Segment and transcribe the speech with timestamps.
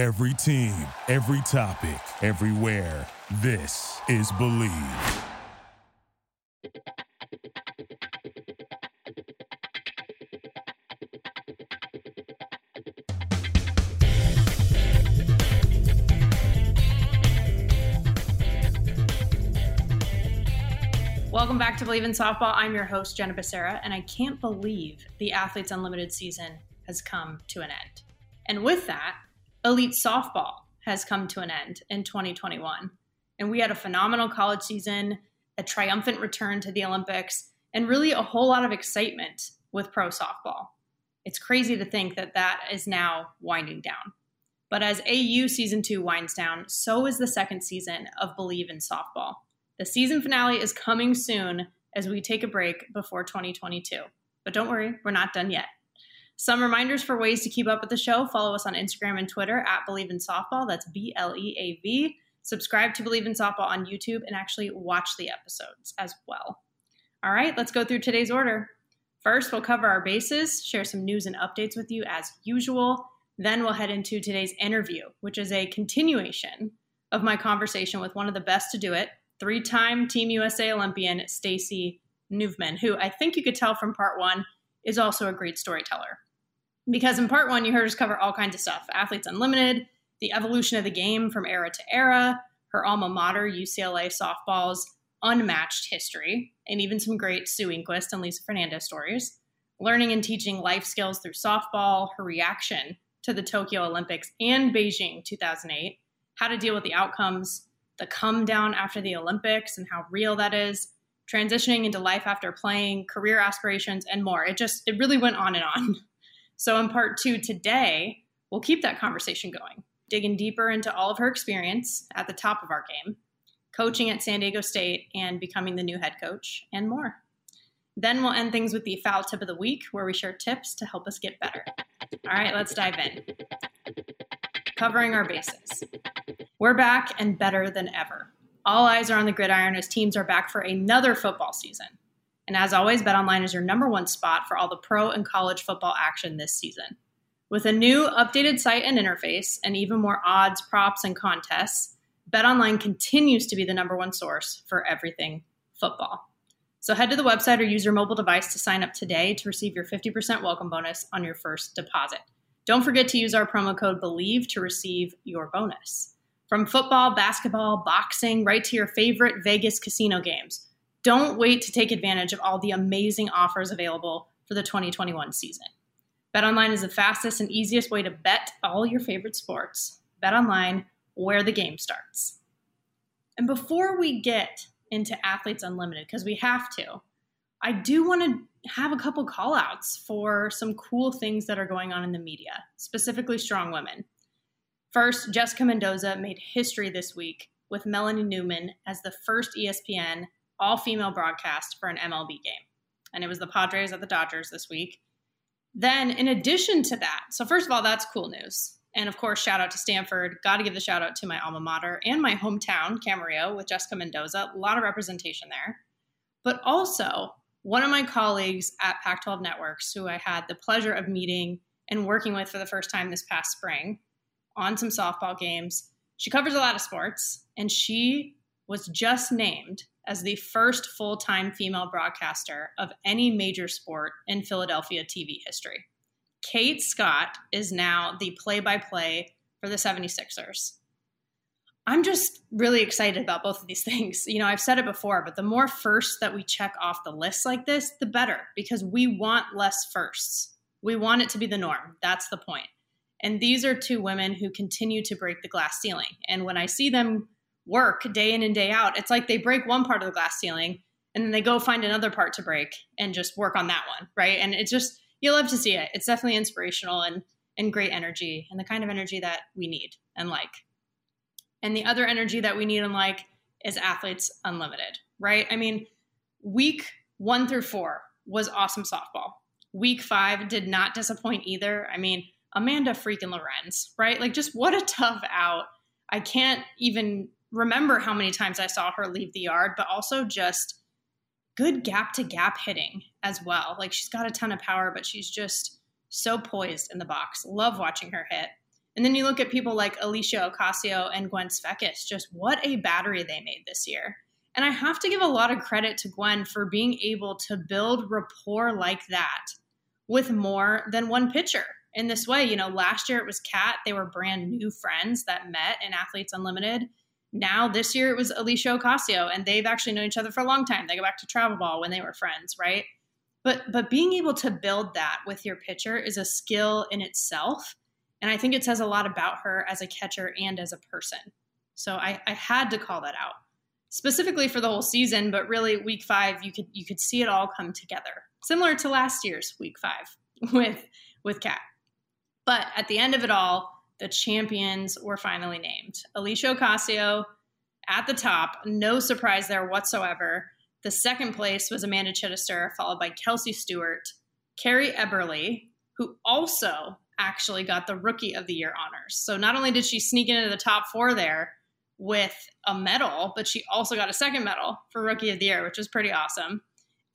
[0.00, 0.72] Every team,
[1.08, 3.06] every topic, everywhere.
[3.42, 5.22] This is Bleav.
[21.30, 22.54] Welcome back to Bleav in Softball.
[22.54, 26.52] I'm your host, Jenna Becerra, and I can't believe the Athletes Unlimited season
[26.86, 28.00] has come to an end.
[28.46, 29.16] And with that,
[29.64, 32.90] elite softball has come to an end in 2021.
[33.38, 35.18] And we had a phenomenal college season,
[35.58, 40.08] a triumphant return to the Olympics, and really a whole lot of excitement with pro
[40.08, 40.66] softball.
[41.24, 44.12] It's crazy to think that that is now winding down.
[44.70, 48.78] But as AU season two winds down, so is the second season of Bleav in
[48.78, 49.34] Softball.
[49.78, 54.02] The season finale is coming soon as we take a break before 2022.
[54.44, 55.66] But don't worry, we're not done yet.
[56.42, 59.28] Some reminders for ways to keep up with the show follow us on Instagram and
[59.28, 60.66] Twitter at Bleav in Softball.
[60.66, 62.16] That's B L E A V.
[62.40, 66.60] Subscribe to Bleav in Softball on YouTube and actually watch the episodes as well.
[67.22, 68.70] All right, let's go through today's order.
[69.22, 73.04] First, we'll cover our bases, share some news and updates with you as usual.
[73.36, 76.72] Then we'll head into today's interview, which is a continuation
[77.12, 79.10] of my conversation with one of the best to do it,
[79.40, 82.00] three time Team USA Olympian Stacey
[82.32, 84.46] Nuveman, who I think you could tell from part one
[84.86, 86.16] is also a great storyteller
[86.90, 89.86] because in part one, you heard us cover all kinds of stuff Athletes Unlimited,
[90.20, 94.86] the evolution of the game from era to era, her alma mater, UCLA softball's
[95.22, 99.38] unmatched history, and even some great Sue Enquist and Lisa Fernandez stories,
[99.78, 105.24] learning and teaching life skills through softball, her reaction to the Tokyo Olympics and Beijing
[105.24, 105.98] 2008,
[106.36, 107.66] how to deal with the outcomes,
[107.98, 110.88] the come down after the Olympics and how real that is,
[111.30, 114.44] transitioning into life after playing, career aspirations, and more.
[114.44, 115.96] It just, it really went on and on.
[116.60, 118.18] So, in part two today,
[118.50, 122.62] we'll keep that conversation going, digging deeper into all of her experience at the top
[122.62, 123.16] of our game,
[123.74, 127.14] coaching at San Diego State, and becoming the new head coach, and more.
[127.96, 130.74] Then we'll end things with the foul tip of the week, where we share tips
[130.74, 131.64] to help us get better.
[132.28, 133.24] All right, let's dive in.
[134.76, 135.82] Covering our bases.
[136.58, 138.34] We're back and better than ever.
[138.66, 141.86] All eyes are on the gridiron as teams are back for another football season.
[142.48, 145.62] And as always, BetOnline is your number one spot for all the pro and college
[145.62, 146.96] football action this season.
[147.48, 151.96] With a new updated site and interface, and even more odds, props, and contests,
[152.30, 155.42] BetOnline continues to be the number one source for everything
[155.78, 156.30] football.
[156.78, 159.48] So head to the website or use your mobile device to sign up today to
[159.48, 162.20] receive your 50% welcome bonus on your first deposit.
[162.66, 166.14] Don't forget to use our promo code BELIEVE to receive your bonus.
[166.48, 170.66] From football, basketball, boxing, right to your favorite Vegas casino games.
[171.02, 175.66] Don't wait to take advantage of all the amazing offers available for the 2021 season.
[176.34, 180.00] BetOnline is the fastest and easiest way to bet all your favorite sports.
[180.22, 180.84] BetOnline,
[181.14, 182.38] where the game starts.
[183.38, 187.00] And before we get into Athletes Unlimited, because we have to,
[187.62, 191.66] I do want to have a couple call outs for some cool things that are
[191.66, 194.04] going on in the media, specifically strong women.
[194.92, 200.26] First, Jessica Mendoza made history this week with Melanie Newman as the first ESPN
[200.60, 202.66] all female broadcast for an MLB game.
[203.12, 205.00] And it was the Padres at the Dodgers this week.
[205.74, 208.76] Then, in addition to that, so first of all, that's cool news.
[208.94, 210.38] And of course, shout out to Stanford.
[210.42, 213.68] Got to give the shout out to my alma mater and my hometown, Camarillo, with
[213.68, 214.50] Jessica Mendoza.
[214.54, 215.78] A lot of representation there.
[216.42, 220.92] But also, one of my colleagues at Pac 12 Networks, who I had the pleasure
[220.92, 224.00] of meeting and working with for the first time this past spring
[224.56, 228.36] on some softball games, she covers a lot of sports, and she
[228.70, 234.42] was just named as the first full time female broadcaster of any major sport in
[234.42, 235.84] Philadelphia TV history.
[236.40, 240.74] Kate Scott is now the play by play for the 76ers.
[241.88, 244.22] I'm just really excited about both of these things.
[244.26, 247.10] You know, I've said it before, but the more firsts that we check off the
[247.10, 250.54] list like this, the better because we want less firsts.
[250.80, 251.96] We want it to be the norm.
[252.00, 252.68] That's the point.
[253.20, 256.06] And these are two women who continue to break the glass ceiling.
[256.28, 257.28] And when I see them
[257.70, 260.38] work day in and day out, it's like they break one part of the glass
[260.38, 260.82] ceiling
[261.14, 264.08] and then they go find another part to break and just work on that one,
[264.16, 264.38] right?
[264.38, 265.88] And it's just you love to see it.
[265.94, 267.22] It's definitely inspirational and
[267.58, 270.50] and great energy and the kind of energy that we need and like.
[271.62, 273.24] And the other energy that we need and like
[273.64, 275.46] is athletes unlimited, right?
[275.50, 275.86] I mean,
[276.42, 276.86] week
[277.18, 279.32] 1 through 4 was awesome softball.
[279.74, 281.86] Week 5 did not disappoint either.
[281.92, 282.24] I mean,
[282.54, 284.18] Amanda freaking Lorenz, right?
[284.18, 285.64] Like just what a tough out.
[286.08, 290.24] I can't even remember how many times I saw her leave the yard, but also
[290.24, 290.80] just
[291.56, 293.76] good gap to gap hitting as well.
[293.78, 297.44] Like she's got a ton of power, but she's just so poised in the box.
[297.46, 298.48] Love watching her hit.
[298.96, 302.76] And then you look at people like Aleshia Ocasio and Gwen Svekis, just what a
[302.76, 304.16] battery they made this year.
[304.56, 307.56] And I have to give a lot of credit to Gwen for being able to
[307.56, 309.44] build rapport like that
[310.08, 311.64] with more than one pitcher
[311.94, 312.44] in this way.
[312.44, 313.76] You know, last year it was Cat.
[313.86, 316.88] They were brand new friends that met in Athletes Unlimited.
[317.32, 320.46] Now this year it was Aleshia Ocasio, and they've actually known each other for a
[320.46, 320.86] long time.
[320.86, 322.84] They go back to travel ball when they were friends, right?
[323.44, 327.76] But but being able to build that with your pitcher is a skill in itself.
[328.20, 330.78] And I think it says a lot about her as a catcher and as a
[330.78, 331.18] person.
[331.74, 333.32] So I, I had to call that out.
[333.88, 337.28] Specifically for the whole season, but really week five, you could you could see it
[337.28, 338.24] all come together.
[338.42, 340.16] Similar to last year's week five
[340.52, 340.86] with
[341.24, 341.60] with Cat.
[342.44, 346.02] But at the end of it all, the champions were finally named.
[346.16, 347.24] Aleshia Ocasio
[347.88, 350.50] at the top, no surprise there whatsoever.
[350.82, 354.08] The second place was Amanda Chittister, followed by Kelsey Stewart,
[354.60, 355.62] Carrie Eberle,
[355.98, 359.16] who also actually got the Rookie of the Year honors.
[359.16, 361.52] So not only did she sneak into the top four there
[361.98, 362.34] with
[362.66, 365.76] a medal, but she also got a second medal for Rookie of the Year, which
[365.76, 366.62] was pretty awesome.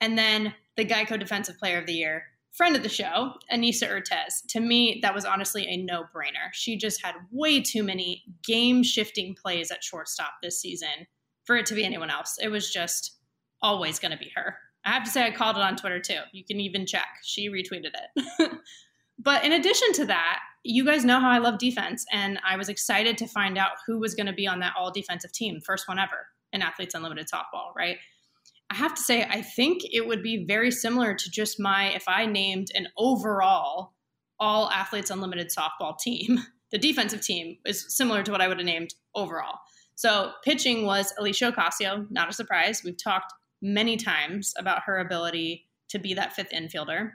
[0.00, 2.22] And then the Geico Defensive Player of the Year,
[2.56, 4.46] friend of the show, Anissa Urtez.
[4.48, 6.52] To me, that was honestly a no brainer.
[6.52, 11.06] She just had way too many game shifting plays at shortstop this season
[11.44, 12.36] for it to be anyone else.
[12.42, 13.18] It was just
[13.62, 14.56] always going to be her.
[14.84, 16.20] I have to say, I called it on Twitter too.
[16.32, 17.06] You can even check.
[17.22, 17.90] She retweeted
[18.38, 18.52] it.
[19.18, 22.68] but in addition to that, you guys know how I love defense, and I was
[22.68, 25.86] excited to find out who was going to be on that all defensive team, first
[25.88, 27.98] one ever in Athletes Unlimited softball, right?
[28.70, 32.04] I have to say, I think it would be very similar to just my if
[32.08, 33.92] I named an overall
[34.38, 36.40] all athletes unlimited softball team.
[36.72, 39.60] The defensive team is similar to what I would have named overall.
[39.94, 42.82] So pitching was Aleshia Ocasio, not a surprise.
[42.84, 43.32] We've talked
[43.62, 47.12] many times about her ability to be that fifth infielder.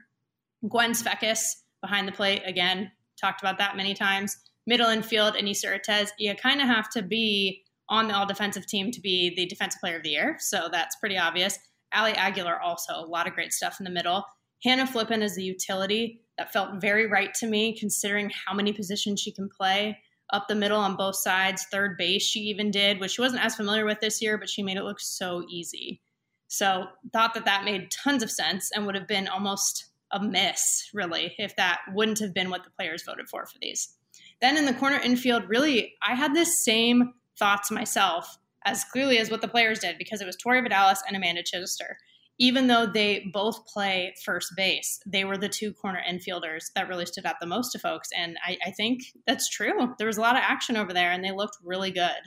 [0.69, 1.41] Gwen Svekis
[1.81, 4.37] behind the plate, again, talked about that many times.
[4.65, 6.11] Middle infield, Anissa Urtez.
[6.17, 9.81] You kind of have to be on the all defensive team to be the defensive
[9.81, 10.37] player of the year.
[10.39, 11.59] So that's pretty obvious.
[11.93, 14.25] Ali Aguilar also, a lot of great stuff in the middle.
[14.63, 16.21] Hannah Flippen is the utility.
[16.37, 19.99] That felt very right to me, considering how many positions she can play
[20.31, 21.65] up the middle on both sides.
[21.69, 24.63] Third base, she even did, which she wasn't as familiar with this year, but she
[24.63, 26.01] made it look so easy.
[26.47, 30.89] So thought that that made tons of sense and would have been almost a miss,
[30.93, 33.95] really, if that wouldn't have been what the players voted for for these.
[34.39, 39.31] Then in the corner infield, really, I had this same thoughts myself as clearly as
[39.31, 41.95] what the players did because it was Tori Vidales and Amanda Chittister.
[42.39, 47.05] Even though they both play first base, they were the two corner infielders that really
[47.05, 48.09] stood out the most to folks.
[48.17, 49.93] And I, I think that's true.
[49.97, 52.21] There was a lot of action over there and they looked really good.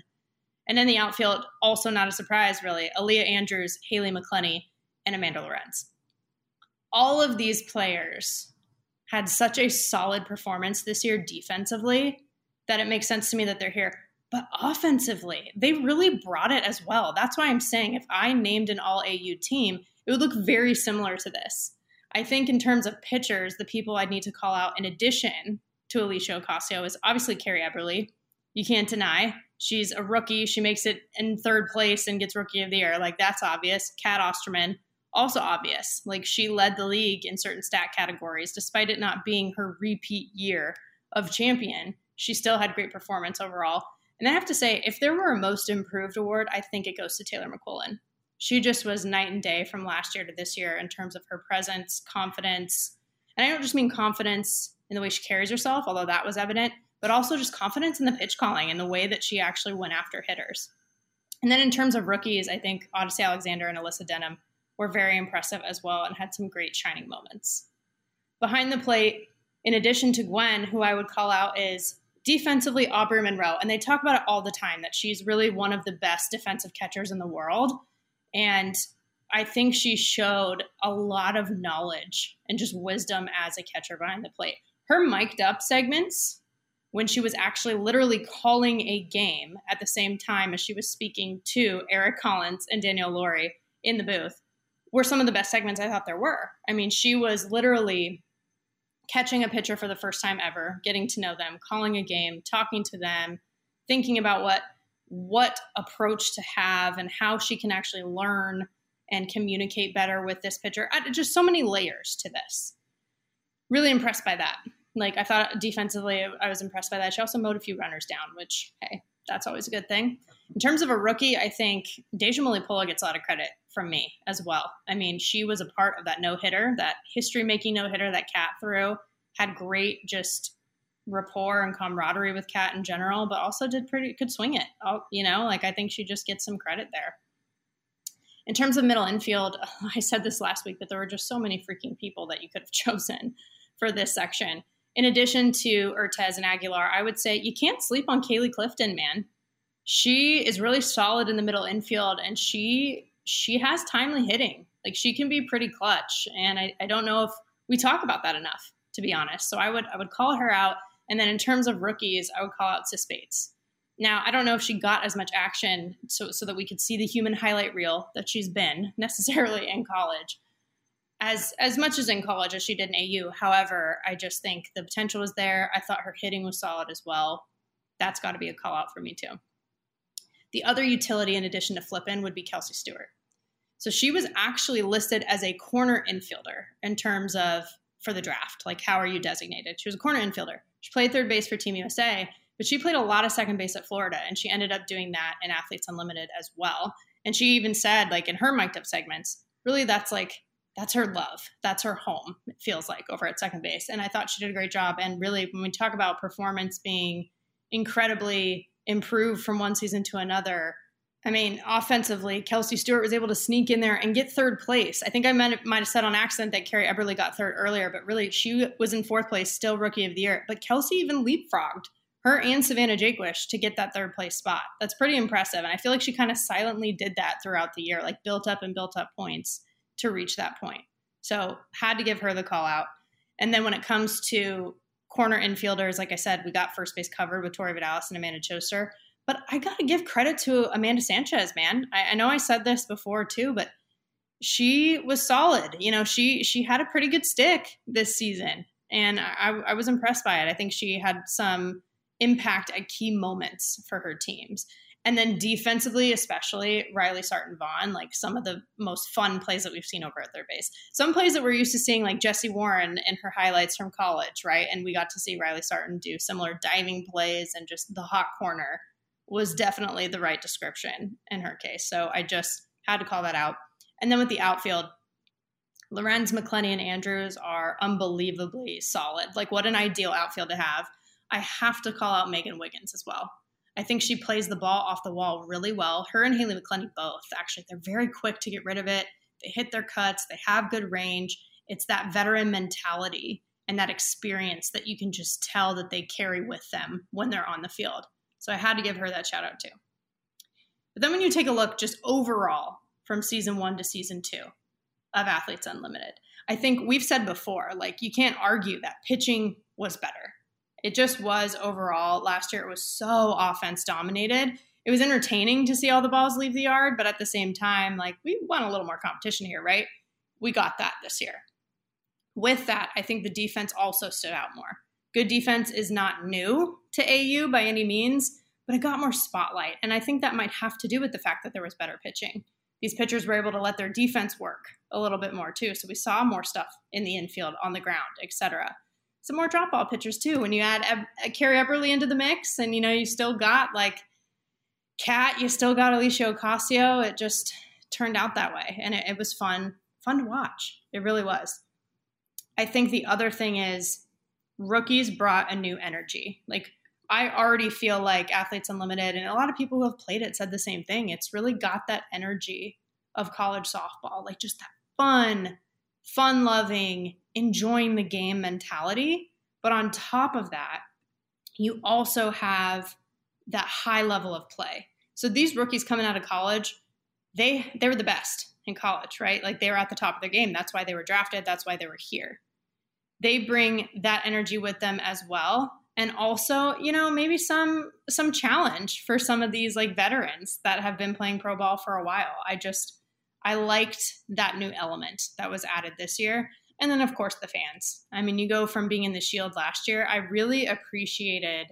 [0.69, 4.62] And in the outfield, also not a surprise, really, Aaliyah Andrews, Haylie McCleney,
[5.05, 5.91] and Amanda Lorenz.
[6.93, 8.53] All of these players
[9.06, 12.19] had such a solid performance this year defensively
[12.69, 13.93] that it makes sense to me that they're here.
[14.31, 17.12] But offensively, they really brought it as well.
[17.15, 20.75] That's why I'm saying if I named an all AU team, it would look very
[20.75, 21.73] similar to this.
[22.15, 25.61] I think in terms of pitchers, the people I'd need to call out in addition
[25.91, 28.09] to Aleshia Ocasio is obviously Carrie Eberle.
[28.55, 30.47] You can't deny she's a rookie.
[30.47, 32.99] She makes it in third place and gets rookie of the year.
[32.99, 33.93] Like that's obvious.
[34.03, 34.79] Cat Osterman,
[35.12, 36.03] also obvious.
[36.05, 40.29] Like she led the league in certain stat categories, despite it not being her repeat
[40.35, 40.77] year
[41.12, 41.94] of champion.
[42.17, 43.82] She still had great performance overall.
[44.21, 46.97] And I have to say, if there were a most improved award, I think it
[46.97, 47.99] goes to Taylor McQuillin.
[48.39, 51.25] She just was night and day from last year to this year in terms of
[51.29, 52.97] her presence, confidence.
[53.37, 56.37] And I don't just mean confidence in the way she carries herself, although that was
[56.37, 59.75] evident, but also just confidence in the pitch calling and the way that she actually
[59.75, 60.69] went after hitters.
[61.43, 64.39] And then in terms of rookies, I think Odicci Alexander and Alyssa Denham
[64.79, 67.69] were very impressive as well and had some great shining moments.
[68.41, 69.29] Behind the plate,
[69.65, 73.79] in addition to Gwen, who I would call out is defensively Aubree Munro, and they
[73.79, 77.11] talk about it all the time that she's really one of the best defensive catchers
[77.11, 77.73] in the world.
[78.35, 78.75] And
[79.33, 84.25] I think she showed a lot of knowledge and just wisdom as a catcher behind
[84.25, 84.57] the plate.
[84.89, 86.41] Her mic'd up segments,
[86.91, 90.89] when she was actually literally calling a game at the same time as she was
[90.89, 93.53] speaking to Eric Collins and Danielle Lawrie
[93.83, 94.41] in the booth,
[94.93, 96.51] were some of the best segments I thought there were.
[96.69, 98.23] I mean, she was literally
[99.08, 102.43] catching a pitcher for the first time ever, getting to know them, calling a game,
[102.49, 103.41] talking to them,
[103.87, 104.63] thinking about what
[105.08, 108.67] what approach to have and how she can actually learn
[109.11, 110.89] and communicate better with this pitcher.
[111.13, 112.75] Just so many layers to this.
[113.70, 114.56] Really impressed by that.
[114.96, 117.13] Like I thought defensively, I was impressed by that.
[117.13, 120.19] She also mowed a few runners down, which hey, that's always a good thing.
[120.55, 123.91] In terms of a rookie, I think Dejah Mulipola gets a lot of credit from
[123.91, 124.71] me as well.
[124.89, 128.11] I mean, she was a part of that no hitter, that history making no hitter
[128.13, 128.97] that Cat threw,
[129.37, 130.57] had great just
[131.07, 134.67] rapport and camaraderie with Cat in general, but also did pretty could swing it.
[135.13, 137.15] You know, like I think she just gets some credit there.
[138.47, 139.57] In terms of middle infield,
[139.97, 142.49] I said this last week, but there were just so many freaking people that you
[142.49, 143.35] could have chosen
[143.79, 144.63] for this section.
[144.97, 148.95] In addition to Urtez and Aguilar, I would say you can't sleep on Kaylee Clifton,
[148.95, 149.25] man.
[149.83, 154.67] She is really solid in the middle infield and she she has timely hitting.
[154.85, 156.29] Like she can be pretty clutch.
[156.37, 157.31] And I, I don't know if
[157.69, 159.49] we talk about that enough, to be honest.
[159.49, 160.77] So I would I would call her out.
[161.09, 163.53] And then in terms of rookies, I would call out Sis Bates.
[163.99, 166.81] Now, I don't know if she got as much action so, so that we could
[166.81, 170.39] see the human highlight reel that she's been necessarily in college
[171.21, 173.31] as as much as in college as she did in AU.
[173.31, 175.71] However, I just think the potential was there.
[175.75, 177.45] I thought her hitting was solid as well.
[177.99, 179.39] That's got to be a call out for me too.
[180.55, 183.08] The other utility in addition to Flippen would be Kelsey Stewart.
[183.79, 187.65] So she was actually listed as a corner infielder in terms of
[188.01, 188.63] for the draft.
[188.65, 189.81] Like, how are you designated?
[189.81, 190.58] She was a corner infielder.
[190.81, 193.75] She played third base for Team USA, but she played a lot of second base
[193.75, 196.94] at Florida, and she ended up doing that in Athletes Unlimited as well.
[197.25, 200.34] And she even said, like in her mic'd up segments, really that's like
[200.77, 201.41] that's her love.
[201.65, 203.89] That's her home, it feels like, over at second base.
[203.89, 204.96] And I thought she did a great job.
[205.01, 207.29] And really, when we talk about performance being
[207.73, 210.76] incredibly improved from one season to another,
[211.24, 215.03] I mean, offensively, Kelsey Stewart was able to sneak in there and get third place.
[215.03, 217.88] I think I might, might have said on accident that Carrie Eberle got third earlier,
[217.88, 220.44] but really, she was in fourth place, still rookie of the year.
[220.46, 221.86] But Kelsey even leapfrogged
[222.24, 224.62] her and Savannah Jaquish to get that third place spot.
[224.81, 225.58] That's pretty impressive.
[225.58, 228.46] And I feel like she kind of silently did that throughout the year, like built
[228.46, 229.60] up and built up points
[229.98, 230.82] to reach that point.
[231.20, 232.86] So had to give her the call out.
[233.38, 234.74] And then when it comes to
[235.15, 238.41] corner infielders, like I said, we got first base covered with Tori Vidales and Amanda
[238.41, 238.89] Chittister.
[239.27, 241.87] But I got to give credit to Amanda Sanchez, man.
[241.93, 243.71] I, I know I said this before too, but
[244.43, 245.77] she was solid.
[245.79, 249.89] You know, she she had a pretty good stick this season, and I, I was
[249.89, 250.49] impressed by it.
[250.49, 251.83] I think she had some
[252.21, 254.67] impact at key moments for her teams.
[255.05, 259.73] And then defensively, especially Riley Sarton Vaughn, like some of the most fun plays that
[259.73, 260.70] we've seen over at third base.
[260.94, 264.43] Some plays that we're used to seeing, like Jessie Warren in her highlights from college,
[264.46, 264.67] right?
[264.73, 268.27] And we got to see Riley Sarton do similar diving plays and just the hot
[268.39, 268.81] corner
[269.27, 271.89] was definitely the right description in her case.
[271.89, 273.56] So I just had to call that out.
[274.01, 274.87] And then with the outfield,
[275.91, 279.29] Lorenz, McCleney, and Andrews are unbelievably solid.
[279.37, 280.87] Like, what an ideal outfield to have.
[281.31, 283.31] I have to call out Megan Wiggins as well.
[283.77, 286.07] I think she plays the ball off the wall really well.
[286.13, 289.07] Her and Haylie McCleney both, actually, they're very quick to get rid of it.
[289.43, 291.39] They hit their cuts, they have good range.
[291.67, 296.47] It's that veteran mentality and that experience that you can just tell that they carry
[296.47, 298.07] with them when they're on the field.
[298.39, 299.71] So I had to give her that shout out too.
[300.95, 304.45] But then when you take a look just overall from season one to season two
[305.15, 306.13] of Athletes Unlimited,
[306.49, 310.33] I think we've said before, like you can't argue that pitching was better
[310.84, 312.22] it just was overall.
[312.22, 314.58] Last year, it was so offense dominated.
[314.84, 317.55] It was entertaining to see all the balls leave the yard, but at the same
[317.55, 319.86] time, like we want a little more competition here, right?
[320.41, 321.32] We got that this year.
[322.34, 324.79] With that, I think the defense also stood out more.
[325.14, 329.76] Good defense is not new to AU by any means, but it got more spotlight.
[329.82, 331.98] And I think that might have to do with the fact that there was better
[332.05, 332.44] pitching.
[332.82, 335.74] These pitchers were able to let their defense work a little bit more too.
[335.74, 338.74] So we saw more stuff in the infield, on the ground, etc
[339.25, 340.39] some more drop ball pitchers too.
[340.39, 340.85] When you add
[341.33, 344.03] Carrie uh, Eberle into the mix, and you know you still got like
[344.99, 347.03] Cat, you still got Aleshia Ocasio.
[347.05, 347.53] It just
[347.91, 350.83] turned out that way, and it, it was fun, fun to watch.
[350.93, 351.59] It really was.
[352.59, 354.05] I think the other thing is
[354.59, 356.43] rookies brought a new energy.
[356.47, 356.71] Like
[357.09, 360.37] I already feel like Athletes Unlimited, and a lot of people who have played it
[360.37, 361.09] said the same thing.
[361.09, 362.79] It's really got that energy
[363.15, 365.57] of college softball, like just that fun,
[366.03, 369.31] fun loving, enjoying the game mentality.
[369.62, 370.81] But on top of that,
[371.56, 372.94] you also have
[373.48, 374.88] that high level of play.
[375.14, 376.74] So these rookies coming out of college,
[377.34, 379.43] they they were the best in college, right?
[379.43, 380.53] Like they were at the top of their game.
[380.53, 381.44] That's why they were drafted.
[381.44, 382.41] That's why they were here.
[383.20, 385.72] They bring that energy with them as well.
[385.96, 390.81] And also, you know, maybe some some challenge for some of these like veterans that
[390.81, 392.34] have been playing pro ball for a while.
[392.46, 393.00] I just
[393.44, 396.50] I liked that new element that was added this year.
[396.81, 398.05] And then, of course, the fans.
[398.13, 401.69] I mean, you go from being in the Shield last year, I really appreciated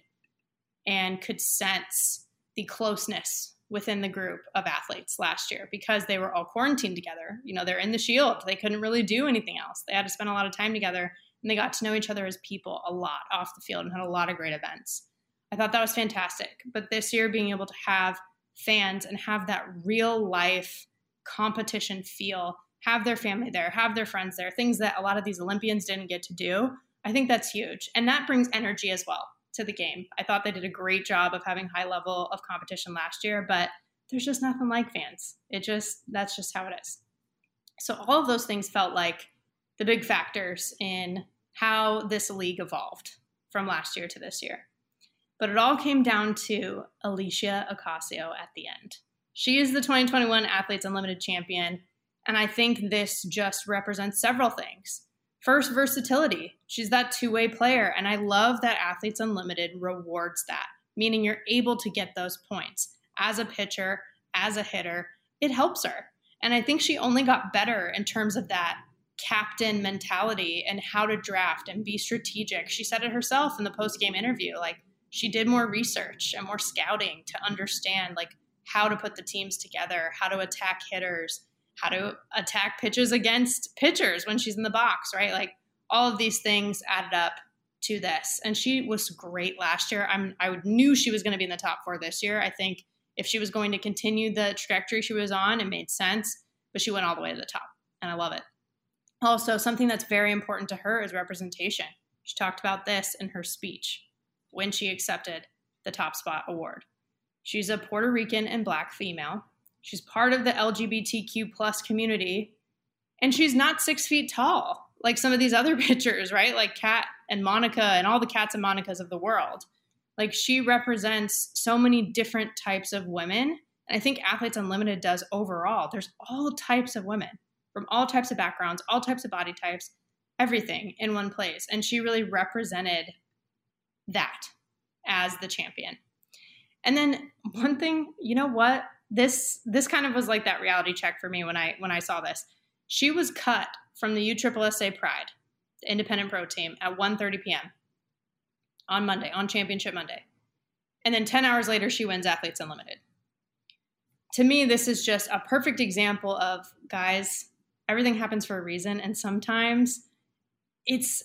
[0.87, 6.35] and could sense the closeness within the group of athletes last year because they were
[6.35, 7.41] all quarantined together.
[7.45, 9.83] You know, they're in the Shield, they couldn't really do anything else.
[9.89, 12.11] They had to spend a lot of time together and they got to know each
[12.11, 15.09] other as people a lot off the field and had a lot of great events.
[15.51, 16.63] I thought that was fantastic.
[16.73, 18.19] But this year, being able to have
[18.57, 20.87] fans and have that real life
[21.25, 25.25] competition feel, have their family there, have their friends there, things that a lot of
[25.25, 26.71] these Olympians didn't get to do.
[27.05, 27.91] I think that's huge.
[27.95, 30.07] And that brings energy as well to the game.
[30.19, 33.45] I thought they did a great job of having high level of competition last year,
[33.47, 33.69] but
[34.11, 35.37] there's just nothing like fans.
[35.51, 36.99] It just, that's just how it is.
[37.81, 39.29] So all of those things felt like
[39.79, 41.25] the big factors in
[41.55, 43.17] how this league evolved
[43.51, 44.67] from last year to this year.
[45.39, 48.99] But it all came down to Aleshia Ocasio at the end.
[49.35, 51.81] She is the 2021 Athletes Unlimited champion,
[52.26, 55.02] and I think this just represents several things.
[55.41, 56.59] First, versatility.
[56.67, 61.43] She's that two way player, and I love that Athletes Unlimited rewards that, meaning you're
[61.49, 64.00] able to get those points as a pitcher,
[64.35, 65.09] as a hitter.
[65.41, 66.07] It helps her.
[66.43, 68.79] And I think she only got better in terms of that
[69.19, 72.69] captain mentality and how to draft and be strategic.
[72.69, 74.57] She said it herself in the post game interview.
[74.59, 74.76] Like
[75.11, 78.31] she did more research and more scouting to understand like
[78.64, 81.43] how to put the teams together, how to attack hitters,
[81.81, 85.33] how to attack pitches against pitchers when she's in the box, right?
[85.33, 85.52] Like
[85.91, 87.33] all of these things added up
[87.83, 88.41] to this.
[88.45, 90.07] And she was great last year.
[90.11, 92.41] I'm I knew she was going to be in the top 4 this year.
[92.41, 92.85] I think
[93.17, 96.81] if she was going to continue the trajectory she was on, it made sense, but
[96.81, 97.69] she went all the way to the top.
[98.00, 98.43] And I love it.
[99.21, 101.87] Also, something that's very important to her is representation.
[102.23, 104.05] She talked about this in her speech
[104.50, 105.47] when she accepted
[105.85, 106.85] the Top Spot Award.
[107.43, 109.45] She's a Puerto Rican and Black female.
[109.83, 112.55] She's part of the LGBTQ plus community,
[113.21, 116.55] and she's not six feet tall like some of these other pitchers, right?
[116.55, 119.65] Like Cat and Monica and all the Cats and Monicas of the world.
[120.19, 123.59] Like she represents so many different types of women.
[123.89, 125.89] And I think Athletes Unlimited does overall.
[125.91, 127.31] There's all types of women
[127.73, 129.91] from all types of backgrounds, all types of body types,
[130.39, 131.67] everything in one place.
[131.71, 133.07] And she really represented
[134.09, 134.43] that
[135.07, 135.97] as the champion.
[136.85, 138.85] And then one thing, you know what?
[139.14, 141.99] This this kind of was like that reality check for me when I when I
[141.99, 142.47] saw this.
[142.87, 145.26] She was cut from the USSSA Pride,
[145.83, 147.73] the independent pro team, at 1:30 p.m.
[148.88, 150.25] on Monday, on Championship Monday.
[151.04, 152.99] And then 10 hours later, she wins Athletes Unlimited.
[154.35, 157.51] To me, this is just a perfect example of guys,
[157.88, 160.09] everything happens for a reason and sometimes
[160.87, 161.25] it's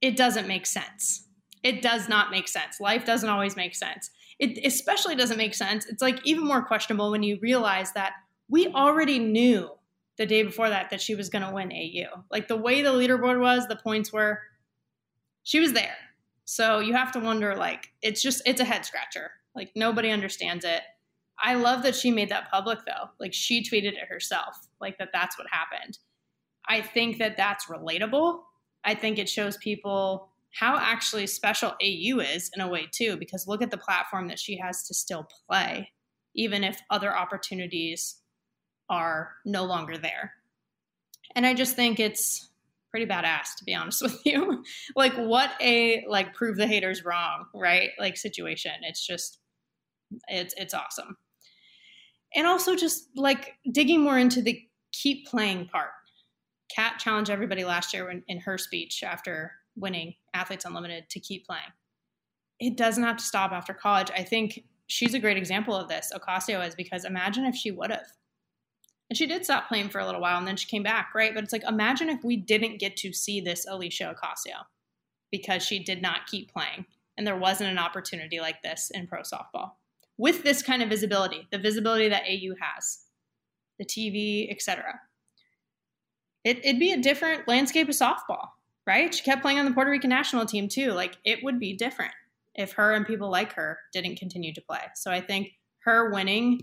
[0.00, 1.28] it doesn't make sense
[1.62, 2.80] it does not make sense.
[2.80, 4.10] Life doesn't always make sense.
[4.38, 5.86] It especially doesn't make sense.
[5.86, 8.12] It's like even more questionable when you realize that
[8.48, 9.70] we already knew
[10.18, 12.90] the day before that that she was going to win au like the way the
[12.90, 14.40] leaderboard was the points were
[15.42, 15.96] she was there.
[16.44, 19.30] So you have to wonder like it's just it's a head scratcher.
[19.54, 20.82] Like nobody understands it.
[21.38, 23.10] I love that she made that public though.
[23.18, 25.98] Like she tweeted it herself, like that that's what happened.
[26.68, 28.40] I think that that's relatable.
[28.84, 33.46] I think it shows people how actually special AU is in a way too, because
[33.46, 35.90] look at the platform that she has to still play,
[36.34, 38.16] even if other opportunities
[38.88, 40.34] are no longer there.
[41.34, 42.50] And I just think it's
[42.90, 44.62] pretty badass to be honest with you.
[44.94, 47.90] like what a like prove the haters wrong, right?
[47.98, 48.72] Like situation.
[48.82, 49.38] It's just
[50.28, 51.16] it's it's awesome
[52.34, 54.60] and also just like digging more into the
[54.92, 55.90] keep playing part.
[56.74, 61.46] Cat challenged everybody last year in, in her speech after winning Athletes Unlimited to keep
[61.46, 61.62] playing.
[62.60, 64.10] It doesn't have to stop after college.
[64.14, 66.12] I think she's a great example of this.
[66.14, 68.06] Ocasio is because imagine if she would have.
[69.10, 71.34] And she did stop playing for a little while and then she came back, right?
[71.34, 74.64] But it's like imagine if we didn't get to see this Aleshia Ocasio
[75.30, 79.20] because she did not keep playing and there wasn't an opportunity like this in pro
[79.20, 79.72] softball
[80.18, 83.00] with this kind of visibility, the visibility that AU has,
[83.78, 85.00] the TV, etc.
[86.44, 88.48] It, it'd be a different landscape of softball,
[88.86, 89.14] right?
[89.14, 90.92] She kept playing on the Puerto Rican national team too.
[90.92, 92.12] Like it would be different
[92.54, 94.80] if her and people like her didn't continue to play.
[94.94, 95.48] So I think
[95.84, 96.60] her winning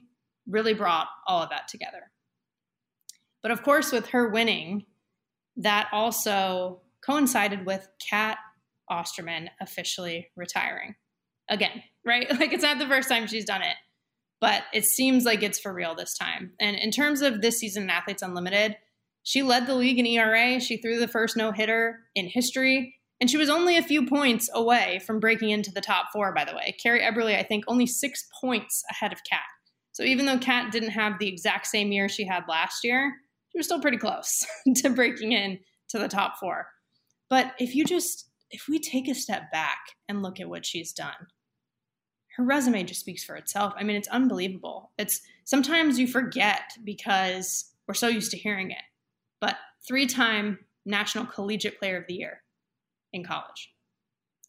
[0.47, 2.11] really brought all of that together.
[3.41, 4.85] But of course, with her winning,
[5.57, 8.37] that also coincided with Cat
[8.89, 10.95] Osterman officially retiring
[11.49, 12.27] again, right?
[12.39, 13.75] Like it's not the first time she's done it,
[14.41, 16.53] but it seems like it's for real this time.
[16.59, 18.77] And in terms of this season in Athletes Unlimited,
[19.23, 20.59] she led the league in ERA.
[20.59, 22.95] She threw the first no hitter in history.
[23.21, 26.45] And she was only a few points away from breaking into the top four, by
[26.45, 26.75] the way.
[26.81, 29.41] Carrie Eberle, I think, only six points ahead of Cat.
[29.91, 33.13] So even though Cat didn't have the exact same year she had last year,
[33.51, 36.67] she was still pretty close to breaking in to the top four.
[37.29, 40.93] But if you just, if we take a step back and look at what she's
[40.93, 41.27] done,
[42.37, 43.73] her resume just speaks for itself.
[43.75, 44.91] I mean, it's unbelievable.
[44.97, 48.77] It's sometimes you forget because we're so used to hearing it.
[49.41, 52.41] But three time National Collegiate Player of the Year
[53.13, 53.73] in college.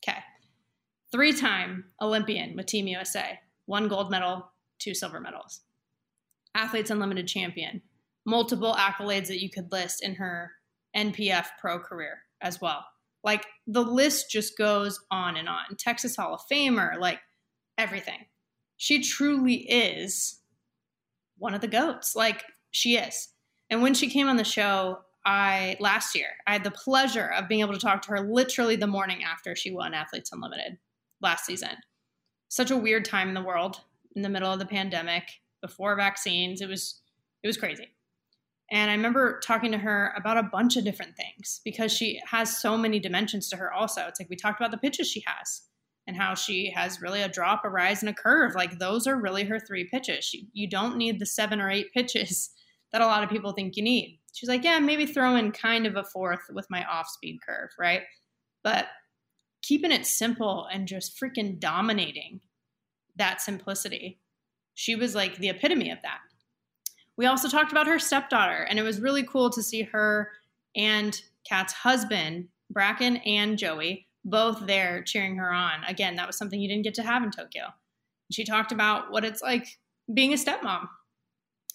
[0.02, 0.18] Okay.
[1.12, 5.62] Three time Olympian with Team USA, one gold medal, two silver medals.
[6.54, 7.82] Athletes Unlimited champion,
[8.24, 10.52] multiple accolades that you could list in her
[10.96, 12.84] NPF pro career as well.
[13.22, 15.76] Like the list just goes on and on.
[15.78, 17.20] Texas Hall of Famer, like
[17.76, 18.26] everything.
[18.76, 20.40] She truly is
[21.38, 22.16] one of the goats.
[22.16, 23.28] Like she is.
[23.70, 27.48] And when she came on the show, I last year, I had the pleasure of
[27.48, 30.78] being able to talk to her literally the morning after she won Athletes Unlimited
[31.20, 31.76] last season.
[32.48, 33.80] Such a weird time in the world
[34.16, 35.24] in the middle of the pandemic,
[35.60, 36.60] before vaccines.
[36.60, 37.00] It was
[37.42, 37.88] it was crazy.
[38.70, 42.60] And I remember talking to her about a bunch of different things because she has
[42.60, 44.02] so many dimensions to her, also.
[44.06, 45.62] It's like we talked about the pitches she has
[46.06, 48.54] and how she has really a drop, a rise, and a curve.
[48.54, 50.24] Like those are really her three pitches.
[50.24, 52.50] She, you don't need the seven or eight pitches
[52.92, 54.18] that a lot of people think you need.
[54.32, 57.70] She's like, yeah, maybe throw in kind of a fourth with my off speed curve,
[57.78, 58.02] right?
[58.62, 58.86] But
[59.62, 62.40] keeping it simple and just freaking dominating
[63.16, 64.18] that simplicity.
[64.74, 66.18] She was like the epitome of that.
[67.16, 70.30] We also talked about her stepdaughter, and it was really cool to see her
[70.74, 75.84] and Cat's husband, Bracken and Joey, both there cheering her on.
[75.86, 77.64] Again, that was something you didn't get to have in Tokyo.
[78.30, 79.78] She talked about what it's like
[80.12, 80.88] being a stepmom.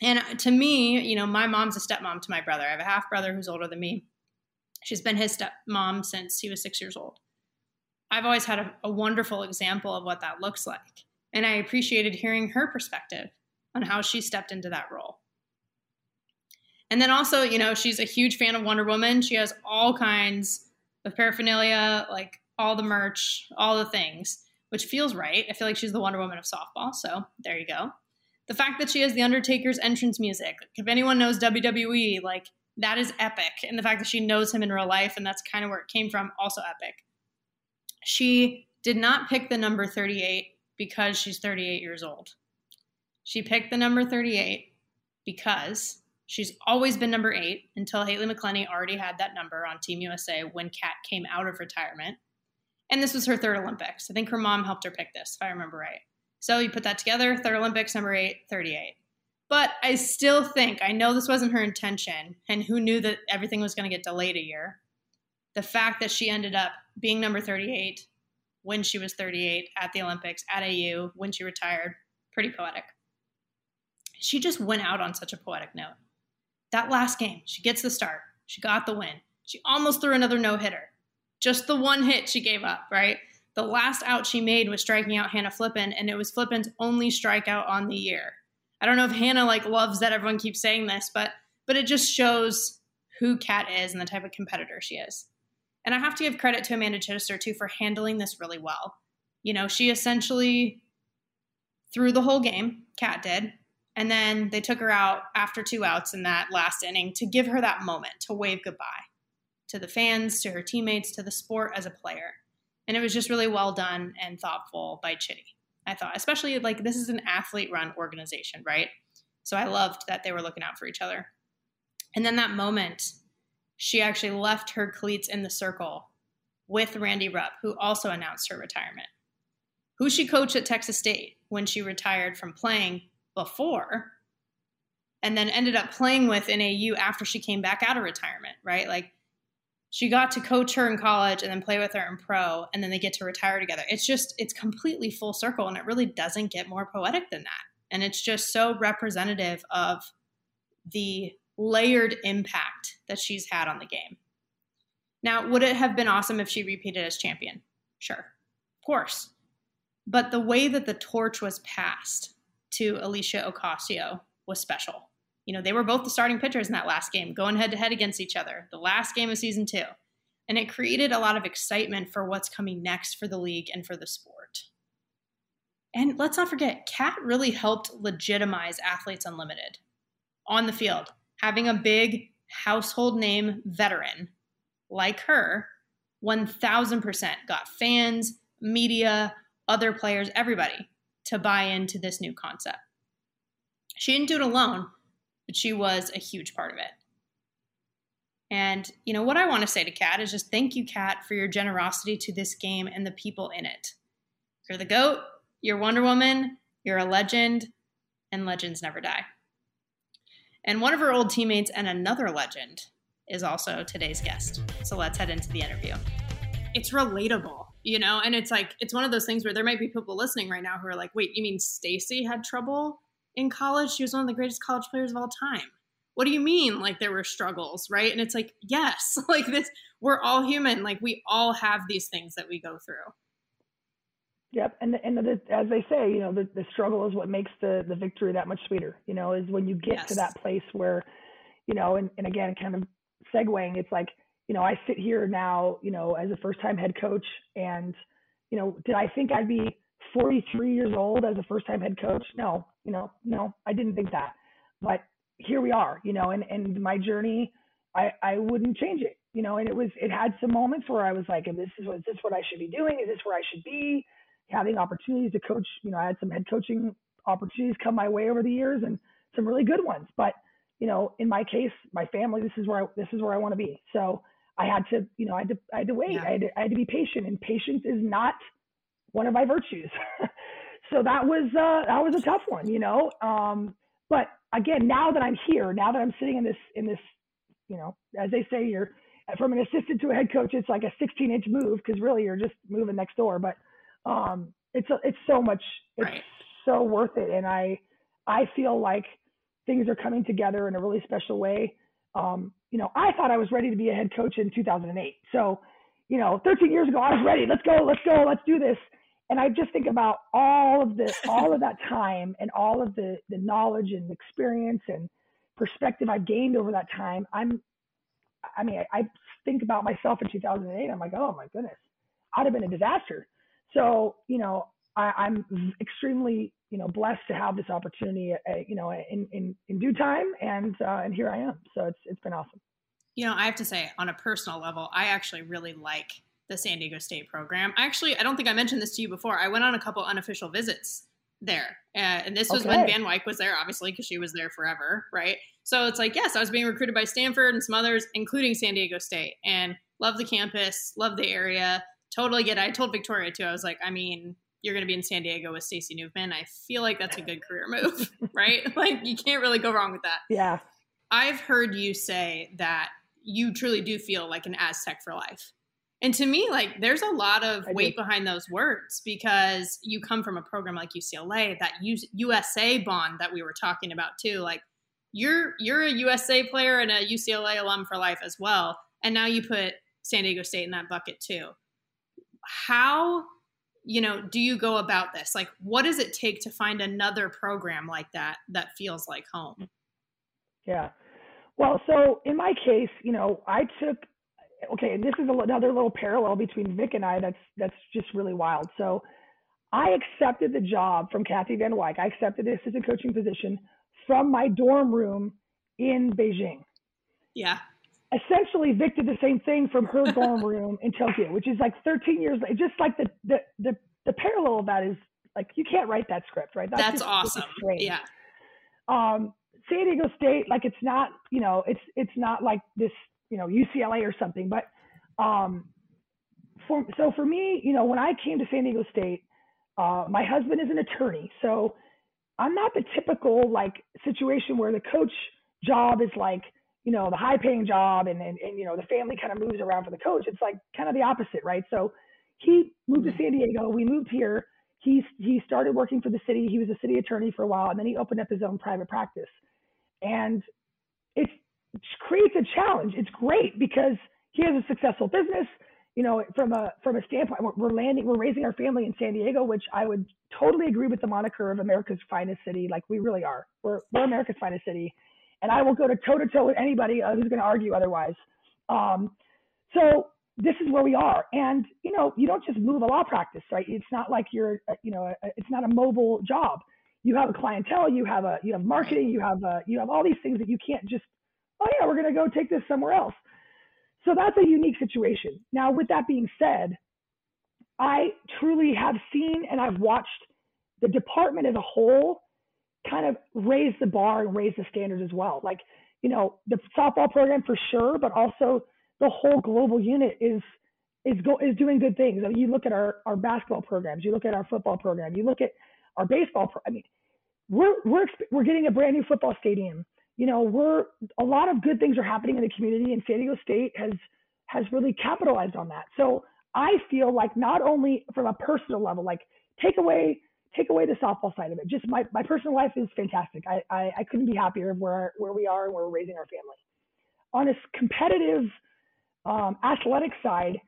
[0.06, 2.64] And to me, you know, my mom's a stepmom to my brother.
[2.64, 4.06] I have a half brother who's older than me.
[4.84, 7.18] She's been his stepmom since he was six years old.
[8.12, 11.06] I've always had a, a wonderful example of what that looks like.
[11.34, 13.30] And I appreciated hearing her perspective
[13.74, 15.22] on how she stepped into that role.
[16.92, 19.24] And then also, you know, she's a huge fan of Wonder Woman.
[19.24, 20.70] She has all kinds
[21.04, 25.46] of paraphernalia, like all the merch, all the things, which feels right.
[25.50, 26.94] I feel like she's the Wonder Woman of softball.
[26.94, 27.90] So there you go.
[28.48, 32.98] The fact that she has The Undertaker's entrance music, if anyone knows WWE, like that
[32.98, 33.54] is epic.
[33.68, 35.80] And the fact that she knows him in real life and that's kind of where
[35.80, 36.96] it came from, also epic.
[38.04, 42.36] She did not pick the number 38 because she's 38 years old.
[43.24, 44.74] She picked the number 38
[45.26, 50.02] because She's always been number eight until Haylie McCleney already had that number on Team
[50.02, 52.18] USA when Cat came out of retirement.
[52.90, 54.10] And this was her third Olympics.
[54.10, 56.02] I think her mom helped her pick this, if I remember right.
[56.40, 58.96] So you put that together, third Olympics, number eight, 38.
[59.50, 63.62] But I still think, I know this wasn't her intention, and who knew that everything
[63.62, 64.80] was going to get delayed a year.
[65.54, 68.08] The fact that she ended up being number 38
[68.64, 71.96] when she was 38 at the Olympics at AU when she retired,
[72.34, 72.84] pretty poetic.
[74.14, 75.94] She just went out on such a poetic note.
[76.72, 78.22] That last game, she gets the start.
[78.48, 79.22] She got the win.
[79.44, 80.90] She almost threw another no hitter.
[81.40, 83.18] Just the one hit she gave up, right?
[83.56, 87.10] The last out she made was striking out Hannah Flippen, and it was Flippen's only
[87.10, 88.34] strikeout on the year.
[88.82, 91.32] I don't know if Hannah like loves that everyone keeps saying this, but
[91.66, 92.80] but it just shows
[93.20, 95.26] who Cat is and the type of competitor she is.
[95.86, 98.96] And I have to give credit to Amanda Chittister too for handling this really well.
[99.42, 100.82] You know, she essentially
[101.94, 103.54] threw the whole game, Cat did,
[103.96, 107.48] and then they took her out after two outs in that last inning to give
[107.48, 109.06] her that moment to wave goodbye
[109.70, 112.34] to the fans, to her teammates, to the sport as a player.
[112.88, 115.46] And it was just really well done and thoughtful by Chitty.
[115.88, 118.90] I thought, especially like this is an athlete run organization, right?
[119.44, 121.28] So I loved that they were looking out for each other.
[122.16, 123.04] And then that moment,
[123.78, 126.10] she actually left her cleats in the circle
[126.68, 129.08] with Randi Rupp, who also announced her retirement,
[130.00, 133.02] who she coached at Texas State when she retired from playing
[133.36, 134.12] before
[135.22, 138.56] and then ended up playing with in AU after she came back out of retirement,
[138.64, 138.88] right?
[138.88, 139.12] Like
[139.96, 142.84] she got to coach her in college and then play with her in pro and
[142.84, 143.84] then they get to retire together.
[143.88, 147.62] It's just it's completely full circle and it really doesn't get more poetic than that.
[147.90, 150.04] And it's just so representative of
[150.92, 154.18] the layered impact that she's had on the game.
[155.24, 157.62] Now, would it have been awesome if she repeated as champion?
[158.00, 158.18] Sure.
[158.18, 159.30] Of course.
[160.06, 162.36] But the way that the torch was passed
[162.72, 165.10] to Aleshia Ocasio was special.
[165.46, 167.78] You know, they were both the starting pitchers in that last game, going head to
[167.78, 169.84] head against each other, the last game of season two.
[170.48, 173.86] And it created a lot of excitement for what's coming next for the league and
[173.86, 174.64] for the sport.
[175.94, 179.78] And let's not forget, Cat really helped legitimize Athletes Unlimited
[180.48, 181.08] on the field.
[181.42, 184.30] Having a big household name veteran
[184.90, 185.68] like her,
[186.24, 189.34] 1000% got fans, media,
[189.68, 190.90] other players, everybody
[191.26, 192.78] to buy into this new concept.
[193.96, 194.88] She didn't do it alone,
[195.46, 196.92] but she was a huge part of it.
[198.52, 201.26] And, you know, what I want to say to Cat is just thank you, Cat,
[201.28, 203.94] for your generosity to this game and the people in it.
[204.70, 205.20] You're the GOAT,
[205.62, 207.68] you're Wonder Woman, you're a legend,
[208.32, 209.26] and legends never die.
[210.64, 212.82] And one of her old teammates and another legend
[213.28, 214.62] is also today's guest.
[214.84, 215.96] So let's head into the interview.
[216.74, 219.80] It's relatable you know and it's like it's one of those things where there might
[219.80, 223.02] be people listening right now who are like wait you mean stacy had trouble
[223.36, 225.72] in college she was one of the greatest college players of all time
[226.16, 229.70] what do you mean like there were struggles right and it's like yes like this
[230.02, 233.14] we're all human like we all have these things that we go through
[234.56, 237.52] Yep, and and the, as they say, you know, the, the struggle is what makes
[237.60, 238.98] the the victory that much sweeter.
[239.06, 240.08] You know, is when you get yes.
[240.08, 241.04] to that place where,
[241.68, 242.84] you know, and and again, kind of
[243.36, 244.08] segueing, it's like,
[244.48, 247.26] you know, I sit here now, you know, as a first time head coach,
[247.58, 247.94] and,
[248.50, 249.76] you know, did I think I'd be
[250.14, 252.24] 43 years old as a first time head coach?
[252.38, 254.34] No, you know, no, I didn't think that,
[254.82, 255.02] but
[255.38, 257.52] here we are, you know, and and my journey,
[257.96, 261.06] I I wouldn't change it, you know, and it was it had some moments where
[261.06, 263.00] I was like, and this is what is this what I should be doing?
[263.02, 264.06] Is this where I should be?
[264.50, 265.68] having opportunities to coach.
[265.84, 266.96] You know, I had some head coaching
[267.26, 269.00] opportunities come my way over the years and
[269.36, 270.08] some really good ones.
[270.18, 270.34] But
[270.80, 273.38] you know, in my case, my family, this is where I, this is where I
[273.38, 273.82] want to be.
[273.94, 274.22] So
[274.58, 276.12] I had to, you know, I had to, I had to wait.
[276.12, 276.24] Yeah.
[276.24, 278.36] I, had to, I had to be patient, and patience is not
[279.12, 279.90] one of my virtues.
[280.90, 283.12] so that was uh, that was a tough one, you know.
[283.22, 283.76] Um,
[284.10, 287.00] but again, now that I'm here, now that I'm sitting in this in this,
[287.68, 288.92] you know, as they say, you're
[289.38, 292.24] from an assistant to a head coach, it's like a 16 inch move because really
[292.24, 293.40] you're just moving next door.
[293.40, 293.58] But
[294.06, 295.64] um, it's a, it's so much
[295.98, 296.22] it's right.
[296.66, 297.80] so worth it and i
[298.28, 299.06] i feel like
[299.66, 301.74] things are coming together in a really special way
[302.14, 305.16] um, you know i thought i was ready to be a head coach in 2008
[305.32, 305.60] so
[306.10, 308.78] you know 13 years ago i was ready let's go let's go let's do this
[309.30, 312.96] and i just think about all of the all of that time and all of
[312.96, 315.10] the the knowledge and experience and
[315.58, 317.62] perspective i've gained over that time i'm
[318.58, 319.08] i mean i, I
[319.46, 321.78] think about myself in 2008 i'm like oh my goodness
[322.36, 323.28] i'd have been a disaster
[323.76, 328.76] so, you know, I, am extremely, you know, blessed to have this opportunity, uh, you
[328.76, 330.32] know, in, in, in due time.
[330.42, 331.60] And, uh, and here I am.
[331.76, 332.62] So it's, it's been awesome.
[333.16, 336.12] You know, I have to say on a personal level, I actually really like
[336.50, 337.74] the San Diego State program.
[337.78, 339.40] Actually, I don't think I mentioned this to you before.
[339.40, 341.08] I went on a couple unofficial visits
[341.42, 341.78] there.
[341.96, 342.70] Uh, and this was okay.
[342.70, 345.38] when Van Wyk was there, obviously, because she was there forever, right?
[345.64, 348.76] So it's like, yes, I was being recruited by Stanford and some others, including San
[348.76, 351.84] Diego State, and love the campus, love the area
[352.16, 352.62] totally get it.
[352.62, 353.44] I told Victoria too.
[353.44, 356.32] I was like, I mean, you're going to be in San Diego with Stacey Nuveman.
[356.32, 358.62] I feel like that's a good career move, right?
[358.76, 360.20] Like you can't really go wrong with that.
[360.30, 360.60] Yeah.
[361.12, 362.90] I've heard you say that
[363.24, 365.54] you truly do feel like an Aztec for life.
[366.02, 370.24] And to me, like there's a lot of weight behind those words because you come
[370.24, 374.40] from a program like UCLA, that USA bond that we were talking about too.
[374.40, 374.62] Like
[375.14, 378.78] you're you're a USA player and a UCLA alum for life as well.
[379.04, 381.50] And now you put San Diego State in that bucket too.
[382.44, 383.24] How
[383.86, 385.34] you know do you go about this?
[385.34, 389.70] Like what does it take to find another program like that that feels like home?
[390.68, 390.90] Yeah.
[391.58, 393.98] Well so in my case you know i took
[394.72, 398.34] okay and this is another little parallel between vic and i that's that's just really
[398.34, 399.02] wild so
[399.72, 403.58] i accepted the job from kathy van wyk i accepted the assistant coaching position
[404.08, 405.32] from my dorm room
[405.80, 406.64] in beijing
[407.34, 407.58] yeah
[408.14, 411.74] essentially Vic did the same thing from her dorm room in Tokyo, which is like
[411.84, 412.54] 13 years later.
[412.54, 414.96] Just like the, the, the, the parallel of that is
[415.36, 416.70] like, you can't write that script, right?
[416.70, 417.44] That's, That's just, awesome.
[417.78, 418.00] Yeah.
[418.88, 419.34] Um,
[419.70, 422.92] San Diego State, like it's not, you know, it's, it's not like this,
[423.30, 424.66] you know, UCLA or something, but,
[425.24, 425.66] um,
[426.68, 429.24] for, so for me, you know, when I came to San Diego State,
[429.78, 431.32] uh, my husband is an attorney.
[431.42, 431.76] So
[432.40, 435.12] I'm not the typical like situation where the coach
[435.64, 436.42] job is like,
[436.84, 439.40] you know, the high paying job and, and, and, you know, the family kind of
[439.40, 440.26] moves around for the coach.
[440.28, 441.64] It's like kind of the opposite, right?
[441.70, 441.92] So
[442.38, 443.70] he moved to San Diego.
[443.70, 444.46] We moved here.
[444.80, 446.48] He, he started working for the city.
[446.50, 448.58] He was a city attorney for a while and then he opened up his own
[448.58, 449.30] private practice.
[450.02, 450.44] And
[451.16, 451.30] it
[452.00, 452.94] creates a challenge.
[452.98, 453.98] It's great because
[454.32, 455.48] he has a successful business.
[455.96, 459.14] You know, from a from a standpoint, we're landing, we're raising our family in San
[459.14, 460.06] Diego, which I would
[460.38, 462.68] totally agree with the moniker of America's finest city.
[462.70, 463.48] Like we really are.
[463.64, 464.94] We're we're America's finest city
[465.42, 467.74] and I will go to toe to toe with anybody uh, who's going to argue
[467.74, 468.16] otherwise.
[468.70, 469.12] Um,
[469.74, 470.08] so
[470.38, 473.44] this is where we are, and you know, you don't just move a law practice,
[473.52, 473.66] right?
[473.68, 476.60] It's not like you're, uh, you know, it's not a mobile job.
[477.04, 479.90] You have a clientele, you have a, you have marketing, you have a, you have
[479.90, 481.04] all these things that you can't just,
[481.62, 483.14] oh yeah, we're to go take this somewhere else.
[484.04, 485.40] So that's a unique situation.
[485.52, 486.78] Now, with that being said,
[487.80, 490.10] I truly have seen and I've watched
[490.82, 492.22] the department as a whole
[492.90, 495.42] kind of raise the bar and raise the standards as well.
[495.44, 495.60] Like,
[496.02, 498.66] you know, the softball program for sure, but also
[499.00, 500.42] the whole global unit is
[501.04, 502.24] is go is doing good things.
[502.24, 505.16] I mean, you look at our our basketball programs, you look at our football program,
[505.16, 505.52] you look at
[505.98, 506.48] our baseball.
[506.48, 506.84] Pro- I mean,
[507.50, 509.86] we're we're we're getting a brand new football stadium.
[510.18, 510.86] You know, we're
[511.20, 513.92] a lot of good things are happening in the community, and San Diego State has
[514.48, 515.86] has really capitalized on that.
[515.98, 516.24] So
[516.54, 519.22] I feel like not only from a personal level, like
[519.62, 520.22] take away
[520.56, 521.68] take away the softball side of it.
[521.68, 523.44] Just my, my personal life is fantastic.
[523.48, 526.16] I, I, I couldn't be happier of where, where we are and where we're raising
[526.16, 526.56] our family.
[527.34, 528.50] On a competitive
[529.26, 530.60] um, athletic side,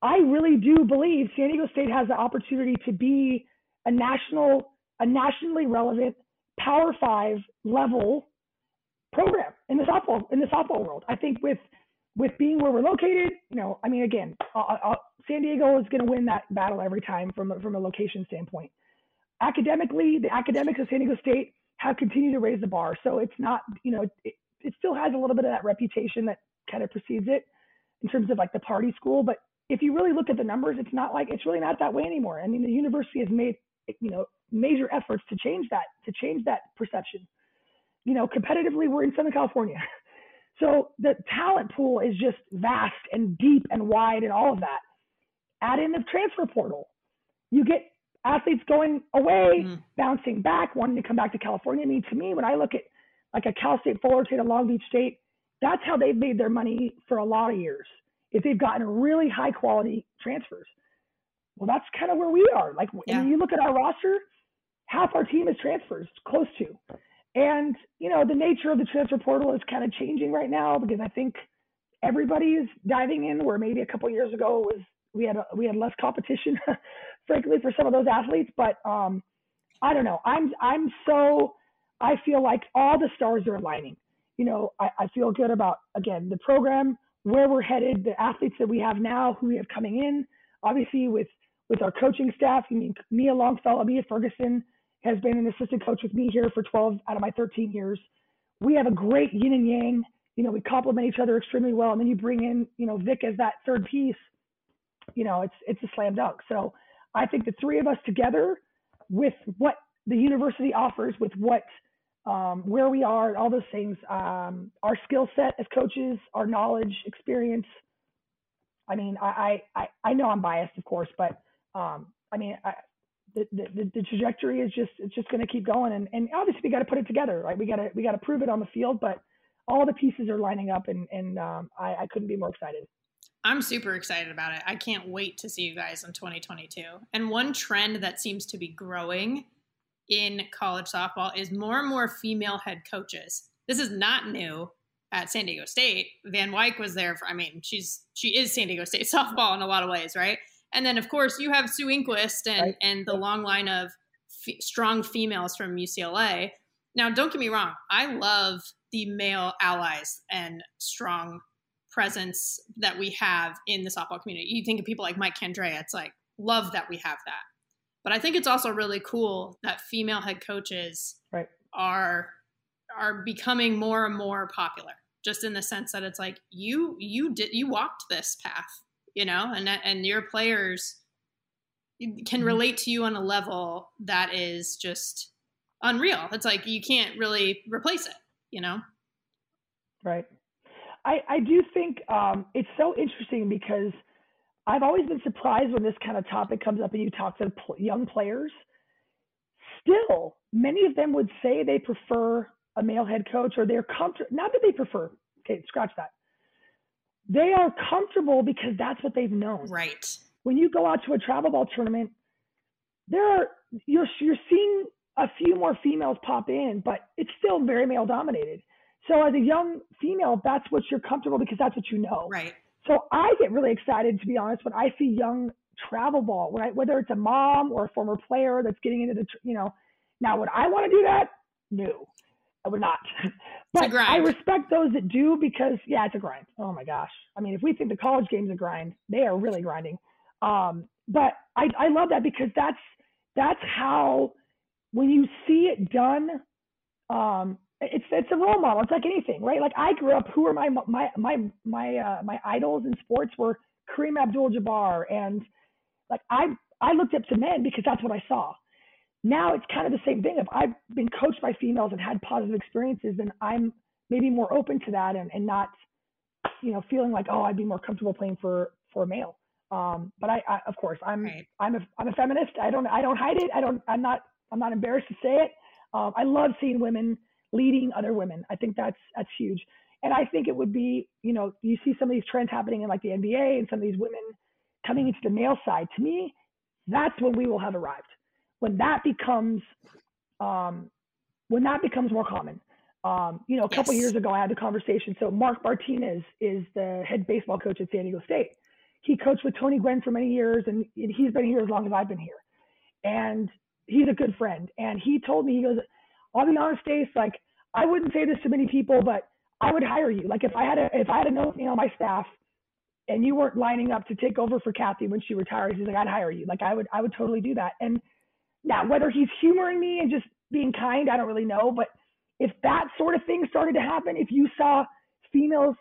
[0.00, 3.46] I really do believe San Diego State has the opportunity to be
[3.84, 6.14] a national, a nationally relevant
[6.58, 8.28] Power Five level
[9.12, 11.04] program in the softball in the softball world.
[11.08, 11.58] I think with
[12.16, 14.94] with being where we're located, you know, I mean, again, uh, uh,
[15.26, 18.24] San Diego is going to win that battle every time from a, from a location
[18.26, 18.70] standpoint.
[19.40, 23.32] Academically, the academics of San Diego State have continued to raise the bar, so it's
[23.38, 26.38] not, you know, it, it still has a little bit of that reputation that
[26.70, 27.46] kind of precedes it
[28.02, 29.22] in terms of like the party school.
[29.22, 31.92] But if you really look at the numbers, it's not like it's really not that
[31.92, 32.40] way anymore.
[32.40, 33.56] I mean, the university has made,
[34.00, 37.26] you know, major efforts to change that, to change that perception.
[38.04, 39.76] You know, competitively, we're in Southern California.
[40.60, 44.80] So the talent pool is just vast and deep and wide and all of that.
[45.60, 46.88] Add in the transfer portal.
[47.50, 47.90] You get
[48.24, 49.82] athletes going away, mm.
[49.96, 51.84] bouncing back, wanting to come back to California.
[51.84, 52.82] I mean, to me, when I look at
[53.34, 55.18] like a Cal State Fullerton, a Long Beach State,
[55.60, 57.86] that's how they've made their money for a lot of years.
[58.30, 60.66] If they've gotten really high quality transfers.
[61.56, 62.72] Well, that's kind of where we are.
[62.74, 63.18] Like yeah.
[63.18, 64.18] when you look at our roster,
[64.86, 66.66] half our team is transfers, close to.
[67.34, 70.78] And, you know, the nature of the transfer portal is kind of changing right now
[70.78, 71.34] because I think
[72.02, 74.80] everybody is diving in where maybe a couple years ago was
[75.14, 76.58] we had a, we had less competition,
[77.26, 78.50] frankly, for some of those athletes.
[78.56, 79.22] But um,
[79.80, 80.20] I don't know.
[80.24, 81.54] I'm I'm so
[82.00, 83.96] I feel like all the stars are aligning.
[84.36, 88.56] You know, I, I feel good about again the program, where we're headed, the athletes
[88.58, 90.26] that we have now, who we have coming in.
[90.62, 91.28] Obviously, with
[91.68, 94.64] with our coaching staff, I mean Mia Longfellow, Mia Ferguson,
[95.04, 97.98] has been an assistant coach with me here for 12 out of my 13 years.
[98.60, 100.04] We have a great yin and yang.
[100.36, 101.92] You know, we complement each other extremely well.
[101.92, 104.16] And then you bring in, you know, Vic as that third piece.
[105.14, 106.36] You know, it's it's a slam dunk.
[106.48, 106.72] So
[107.14, 108.60] I think the three of us together,
[109.10, 109.74] with what
[110.06, 111.64] the university offers, with what
[112.24, 116.94] um, where we are, all those things, um, our skill set as coaches, our knowledge,
[117.04, 117.66] experience.
[118.88, 121.42] I mean, I I I know I'm biased, of course, but
[121.74, 122.74] um, I mean, I,
[123.34, 125.92] the, the, the trajectory is just it's just going to keep going.
[125.92, 127.56] And, and obviously we got to put it together right?
[127.56, 129.22] We got to we got to prove it on the field but
[129.68, 132.86] all the pieces are lining up and and um, I, I couldn't be more excited.
[133.44, 134.62] I'm super excited about it.
[134.66, 138.58] I can't wait to see you guys in 2022 and one trend that seems to
[138.58, 139.44] be growing
[140.08, 143.48] in college softball is more and more female head coaches.
[143.68, 144.70] This is not new
[145.12, 146.08] at san diego state.
[146.26, 149.62] Van Wyk was there for i mean she's she is san diego state softball in
[149.62, 150.38] a lot of ways right
[150.72, 152.74] and then, of course, you have Sue Enquist and, right.
[152.82, 153.90] and the long line of
[154.48, 156.50] f- strong females from UCLA.
[156.94, 161.40] Now, don't get me wrong, I love the male allies and strong
[161.90, 164.48] presence that we have in the softball community.
[164.48, 167.42] You think of people like Mike Candrea, it's like, love that we have that.
[168.04, 171.48] But I think it's also really cool that female head coaches right.
[171.72, 172.30] are
[172.98, 174.92] are becoming more and more popular
[175.24, 178.82] just in the sense that it's like you you did you walked this path
[179.14, 180.96] you know, and and your players
[182.00, 182.42] can mm-hmm.
[182.42, 185.30] relate to you on a level that is just
[185.82, 186.28] unreal.
[186.32, 188.14] It's like you can't really replace it,
[188.50, 188.80] you know.
[190.04, 190.24] Right.
[191.04, 193.92] I I do think um, it's so interesting because
[194.66, 197.52] I've always been surprised when this kind of topic comes up and you talk to
[197.78, 198.52] young players.
[199.80, 204.30] Still, many of them would say they prefer a male head coach or they're comfortable.
[204.30, 205.10] Not that they prefer.
[205.40, 206.10] Okay, scratch that
[207.28, 209.68] they are comfortable because that's what they've known.
[209.68, 210.04] Right.
[210.42, 212.10] When you go out to a travel ball tournament,
[213.08, 213.48] there are
[213.86, 214.84] you're you're seeing
[215.16, 218.62] a few more females pop in, but it's still very male dominated.
[219.08, 222.28] So as a young female, that's what you're comfortable because that's what you know.
[222.30, 222.54] Right.
[222.86, 225.50] So I get really excited to be honest when I see young
[225.88, 226.74] travel ball, right?
[226.74, 229.72] Whether it's a mom or a former player that's getting into the, you know,
[230.20, 231.28] now would I want to do that?
[231.70, 232.08] No.
[232.64, 232.98] I would not.
[233.72, 236.46] but I respect those that do because yeah, it's a grind.
[236.58, 237.10] Oh my gosh.
[237.36, 239.98] I mean, if we think the college game's a grind, they are really grinding.
[240.42, 242.76] Um, but I, I love that because that's
[243.34, 244.32] that's how
[244.92, 246.28] when you see it done,
[247.08, 248.82] um, it's it's a role model.
[248.82, 249.60] It's like anything, right?
[249.60, 250.28] Like I grew up.
[250.34, 253.58] Who are my my my my uh, my idols in sports were
[253.90, 255.42] Kareem Abdul-Jabbar, and
[256.10, 256.46] like I
[256.80, 258.52] I looked up to men because that's what I saw
[259.24, 260.36] now it's kind of the same thing.
[260.38, 263.72] If I've been coached by females and had positive experiences, then I'm
[264.10, 265.68] maybe more open to that and, and not,
[266.60, 269.36] you know, feeling like, oh, I'd be more comfortable playing for, for a male.
[269.70, 271.46] Um, but I, I, of course, I'm, right.
[271.60, 272.52] I'm a, I'm a feminist.
[272.60, 273.50] I don't, I don't hide it.
[273.54, 274.20] I don't, I'm not,
[274.50, 275.52] I'm not embarrassed to say it.
[275.94, 277.16] Um, I love seeing women
[277.52, 278.44] leading other women.
[278.50, 279.60] I think that's, that's huge.
[280.02, 282.82] And I think it would be, you know, you see some of these trends happening
[282.82, 284.20] in like the NBA and some of these women
[284.86, 285.86] coming into the male side.
[285.96, 286.34] To me,
[286.88, 288.08] that's when we will have arrived
[288.62, 289.60] when that becomes
[290.38, 290.88] um,
[291.48, 292.60] when that becomes more common.
[293.02, 294.02] Um, you know, a couple yes.
[294.02, 295.16] years ago, I had a conversation.
[295.18, 298.50] So Mark Martinez is the head baseball coach at San Diego State.
[299.00, 301.92] He coached with Tony Gwynn for many years, and he's been here as long as
[301.92, 302.38] I've been here.
[303.02, 303.48] And
[303.86, 304.68] he's a good friend.
[304.78, 305.78] And he told me, he goes,
[306.32, 307.32] I'll be honest, Stace, like
[307.74, 309.26] I wouldn't say this to many people, but
[309.60, 310.28] I would hire you.
[310.28, 312.26] Like if I had a if I had a note on my staff
[313.08, 315.96] and you weren't lining up to take over for Kathy when she retires, he's like,
[315.96, 316.46] I'd hire you.
[316.46, 317.72] Like I would I would totally do that.
[317.80, 318.00] And
[318.64, 321.72] now whether he's humoring me and just being kind, I don't really know.
[321.74, 321.88] But
[322.38, 324.84] if that sort of thing started to happen, if you saw
[325.32, 325.76] females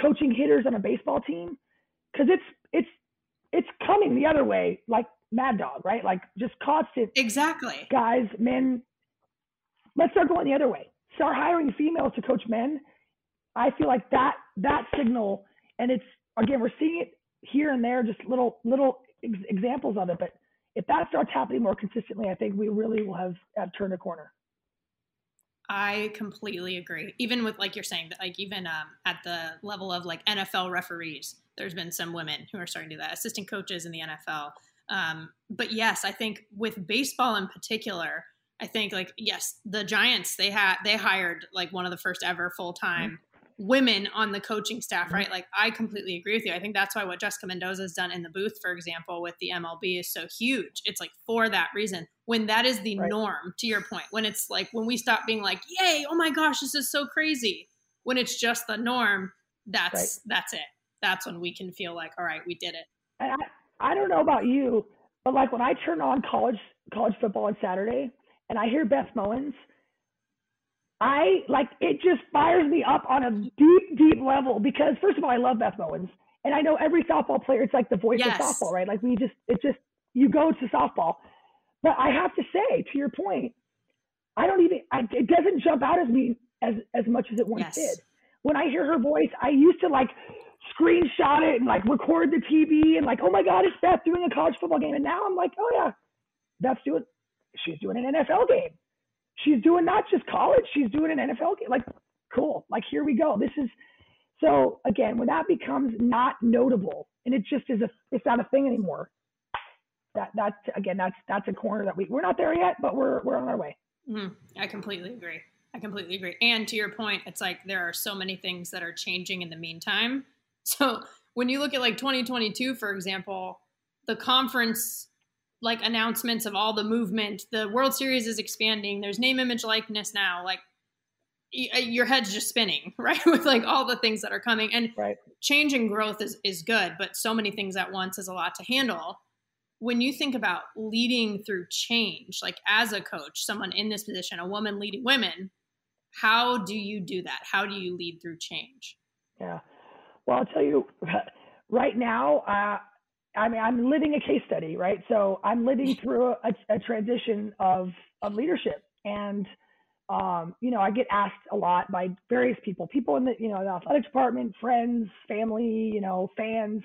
[0.00, 1.56] coaching hitters on a baseball team,
[2.12, 2.88] because it's it's
[3.52, 6.04] it's coming the other way, like Mad Dog, right?
[6.04, 7.10] Like just constant.
[7.16, 7.86] Exactly.
[7.90, 8.82] Guys, men.
[9.96, 10.88] Let's start going the other way.
[11.16, 12.80] Start hiring females to coach men.
[13.56, 15.44] I feel like that that signal,
[15.78, 16.04] and it's
[16.36, 20.18] again we're seeing it here and there, just little little ex- examples of it.
[20.18, 20.30] But
[20.78, 23.98] if that starts happening more consistently, I think we really will have, have turned a
[23.98, 24.32] corner.
[25.68, 27.14] I completely agree.
[27.18, 30.70] Even with like you're saying that like even um, at the level of like NFL
[30.70, 34.00] referees, there's been some women who are starting to do that, assistant coaches in the
[34.00, 34.52] NFL.
[34.88, 38.24] Um, but yes, I think with baseball in particular,
[38.60, 42.22] I think like yes, the Giants they had they hired like one of the first
[42.24, 43.18] ever full time
[43.58, 45.30] women on the coaching staff, right?
[45.30, 46.52] Like I completely agree with you.
[46.52, 49.34] I think that's why what Jessica Mendoza has done in the booth, for example, with
[49.40, 50.80] the MLB is so huge.
[50.84, 52.06] It's like for that reason.
[52.26, 53.10] When that is the right.
[53.10, 56.06] norm, to your point, when it's like when we stop being like, "Yay!
[56.08, 57.68] Oh my gosh, this is so crazy,"
[58.04, 59.32] when it's just the norm,
[59.66, 60.08] that's right.
[60.26, 60.60] that's it.
[61.02, 62.84] That's when we can feel like, "All right, we did it."
[63.18, 63.34] I
[63.80, 64.86] I don't know about you,
[65.24, 66.58] but like when I turn on college
[66.92, 68.10] college football on Saturday
[68.50, 69.54] and I hear Beth Mowins
[71.00, 75.24] I like it just fires me up on a deep, deep level because first of
[75.24, 76.08] all, I love Beth Mowins.
[76.44, 78.40] And I know every softball player, it's like the voice yes.
[78.40, 78.88] of softball, right?
[78.88, 79.78] Like we just it just
[80.14, 81.16] you go to softball.
[81.82, 83.52] But I have to say, to your point,
[84.36, 87.46] I don't even I, it doesn't jump out as me as as much as it
[87.46, 87.74] once yes.
[87.76, 88.04] did.
[88.42, 90.10] When I hear her voice, I used to like
[90.80, 94.26] screenshot it and like record the TV and like, oh my God, it's Beth doing
[94.28, 94.94] a college football game.
[94.94, 95.92] And now I'm like, oh yeah,
[96.60, 97.04] Beth's doing
[97.64, 98.70] she's doing an NFL game
[99.44, 101.68] she's doing not just college, she's doing an NFL game.
[101.68, 101.84] Like,
[102.34, 102.66] cool.
[102.70, 103.36] Like, here we go.
[103.38, 103.68] This is
[104.40, 108.44] so again, when that becomes not notable and it just is a, it's not a
[108.44, 109.10] thing anymore.
[110.14, 113.22] That that again, that's that's a corner that we we're not there yet, but we're
[113.22, 113.76] we're on our way.
[114.08, 114.34] Mm-hmm.
[114.58, 115.40] I completely agree.
[115.74, 116.36] I completely agree.
[116.40, 119.50] And to your point, it's like there are so many things that are changing in
[119.50, 120.24] the meantime.
[120.64, 121.00] So
[121.32, 123.60] when you look at like 2022, for example,
[124.06, 125.07] the conference
[125.60, 127.42] like announcements of all the movement.
[127.50, 129.00] The World Series is expanding.
[129.00, 130.44] There's name, image, likeness now.
[130.44, 130.60] Like
[131.74, 133.20] uh, your head's just spinning, right?
[133.26, 135.16] With like all the things that are coming and right.
[135.40, 138.54] change and growth is, is good, but so many things at once is a lot
[138.56, 139.18] to handle.
[139.80, 144.40] When you think about leading through change, like as a coach, someone in this position,
[144.40, 145.50] a woman leading women,
[146.20, 147.40] how do you do that?
[147.50, 148.96] How do you lead through change?
[149.40, 149.60] Yeah.
[150.26, 150.86] Well, I'll tell you
[151.70, 152.78] right now, uh,
[153.36, 155.02] I mean, I'm living a case study, right?
[155.08, 157.90] So I'm living through a, a transition of
[158.22, 159.46] of leadership, and
[160.08, 163.48] um, you know, I get asked a lot by various people, people in the you
[163.48, 166.82] know the athletic department, friends, family, you know, fans.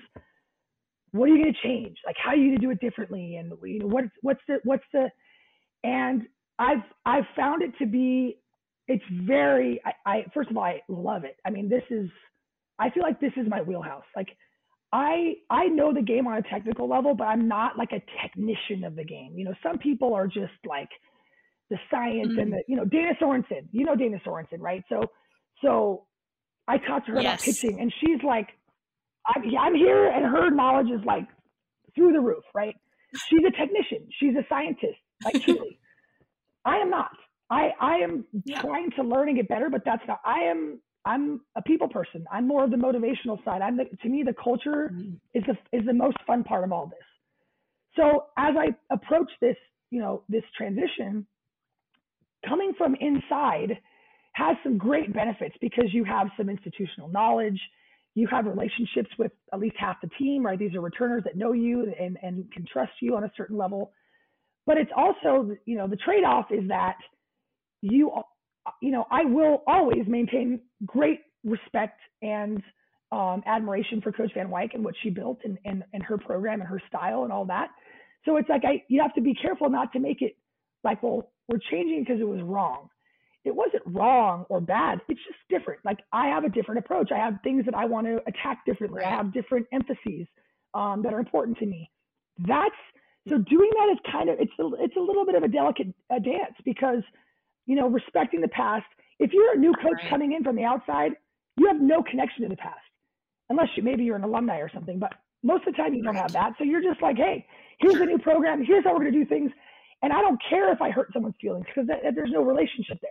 [1.12, 1.96] What are you going to change?
[2.04, 3.36] Like, how are you going to do it differently?
[3.36, 5.08] And you know, what's what's the what's the
[5.84, 6.22] and
[6.58, 8.38] I've I've found it to be
[8.88, 11.36] it's very I, I first of all I love it.
[11.46, 12.10] I mean, this is
[12.78, 14.04] I feel like this is my wheelhouse.
[14.16, 14.28] Like
[14.94, 18.84] I I know the game on a technical level, but I'm not like a technician
[18.84, 19.32] of the game.
[19.36, 20.88] You know, some people are just like
[21.68, 22.38] the science mm-hmm.
[22.38, 23.66] and the you know Dana Sorensen.
[23.72, 24.84] You know Dana Sorensen, right?
[24.88, 25.02] So
[25.62, 26.06] so
[26.68, 27.42] I talked to her yes.
[27.42, 28.50] about pitching, and she's like,
[29.26, 31.26] I'm, I'm here, and her knowledge is like
[31.96, 32.76] through the roof, right?
[33.28, 34.06] She's a technician.
[34.20, 35.80] She's a scientist, like truly.
[36.64, 37.10] I am not.
[37.50, 38.60] I I am yeah.
[38.60, 40.20] trying to learn and get better, but that's not.
[40.24, 42.24] I am I'm a people person.
[42.32, 43.60] I'm more of the motivational side.
[43.60, 45.14] I'm the, to me the culture mm-hmm.
[45.34, 46.98] is the is the most fun part of all this.
[47.96, 49.56] So as I approach this,
[49.90, 51.26] you know, this transition,
[52.48, 53.78] coming from inside
[54.32, 57.60] has some great benefits because you have some institutional knowledge,
[58.14, 60.58] you have relationships with at least half the team, right?
[60.58, 63.92] These are returners that know you and, and can trust you on a certain level.
[64.66, 66.96] But it's also, you know, the trade-off is that
[67.82, 68.10] you
[68.82, 72.62] you know, I will always maintain great respect and
[73.12, 76.60] um, admiration for Coach Van Wyk and what she built and, and, and her program
[76.60, 77.68] and her style and all that.
[78.24, 80.36] So it's like I you have to be careful not to make it
[80.82, 82.88] like, well, we're changing because it was wrong.
[83.44, 85.00] It wasn't wrong or bad.
[85.08, 85.80] It's just different.
[85.84, 87.10] Like I have a different approach.
[87.12, 89.02] I have things that I want to attack differently.
[89.04, 90.26] I have different emphases
[90.72, 91.90] um, that are important to me.
[92.38, 92.74] That's
[93.28, 95.88] So doing that is kind of it's a, it's a little bit of a delicate
[96.10, 97.02] uh, dance because
[97.66, 98.86] you know respecting the past.
[99.18, 100.10] If you're a new coach right.
[100.10, 101.12] coming in from the outside,
[101.56, 102.80] you have no connection to the past,
[103.50, 104.98] unless you maybe you're an alumni or something.
[104.98, 106.54] But most of the time you don't have that.
[106.58, 107.46] So you're just like, hey,
[107.78, 108.64] here's a new program.
[108.64, 109.50] Here's how we're going to do things.
[110.02, 113.10] And I don't care if I hurt someone's feelings because there's no relationship there.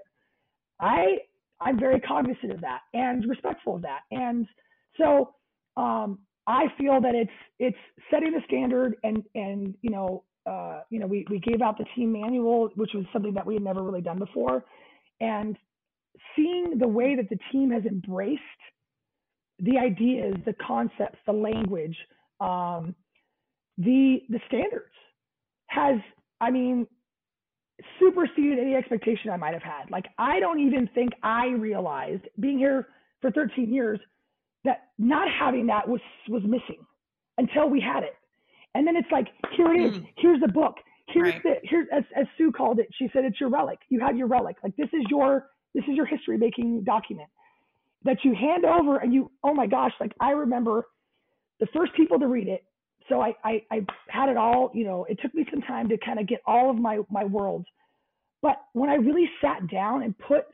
[0.80, 1.20] I
[1.62, 4.02] I'm very cognizant of that and respectful of that.
[4.12, 4.48] And
[4.98, 5.34] so
[5.78, 7.78] um, I feel that it's it's
[8.12, 11.86] setting the standard and and you know uh, you know we we gave out the
[11.96, 14.66] team manual, which was something that we had never really done before,
[15.20, 15.58] and
[16.36, 18.42] seeing the way that the team has embraced
[19.60, 21.96] the ideas, the concepts, the language,
[22.40, 22.96] um,
[23.78, 24.94] the the standards
[25.68, 26.00] has
[26.42, 26.88] I mean
[28.00, 29.90] superseded any expectation I might have had.
[29.90, 32.88] Like I don't even think I realized being here
[33.22, 34.00] for 13 years
[34.64, 36.86] that not having that was was missing
[37.38, 38.16] until we had it.
[38.76, 39.98] And then it's like, here it is.
[39.98, 40.08] Mm.
[40.18, 40.76] Here's the book.
[41.08, 41.44] Here's right.
[41.44, 42.88] the here's as, as Sue called it.
[42.98, 43.80] She said it's your relic.
[43.90, 44.56] You have your relic.
[44.64, 47.30] Like this is your this is your history making document
[48.04, 50.86] that you hand over and you oh my gosh like I remember
[51.60, 52.64] the first people to read it
[53.10, 55.98] so I, I, I had it all, you know, it took me some time to
[55.98, 57.66] kind of get all of my, my worlds.
[58.42, 60.46] But when I really sat down and put,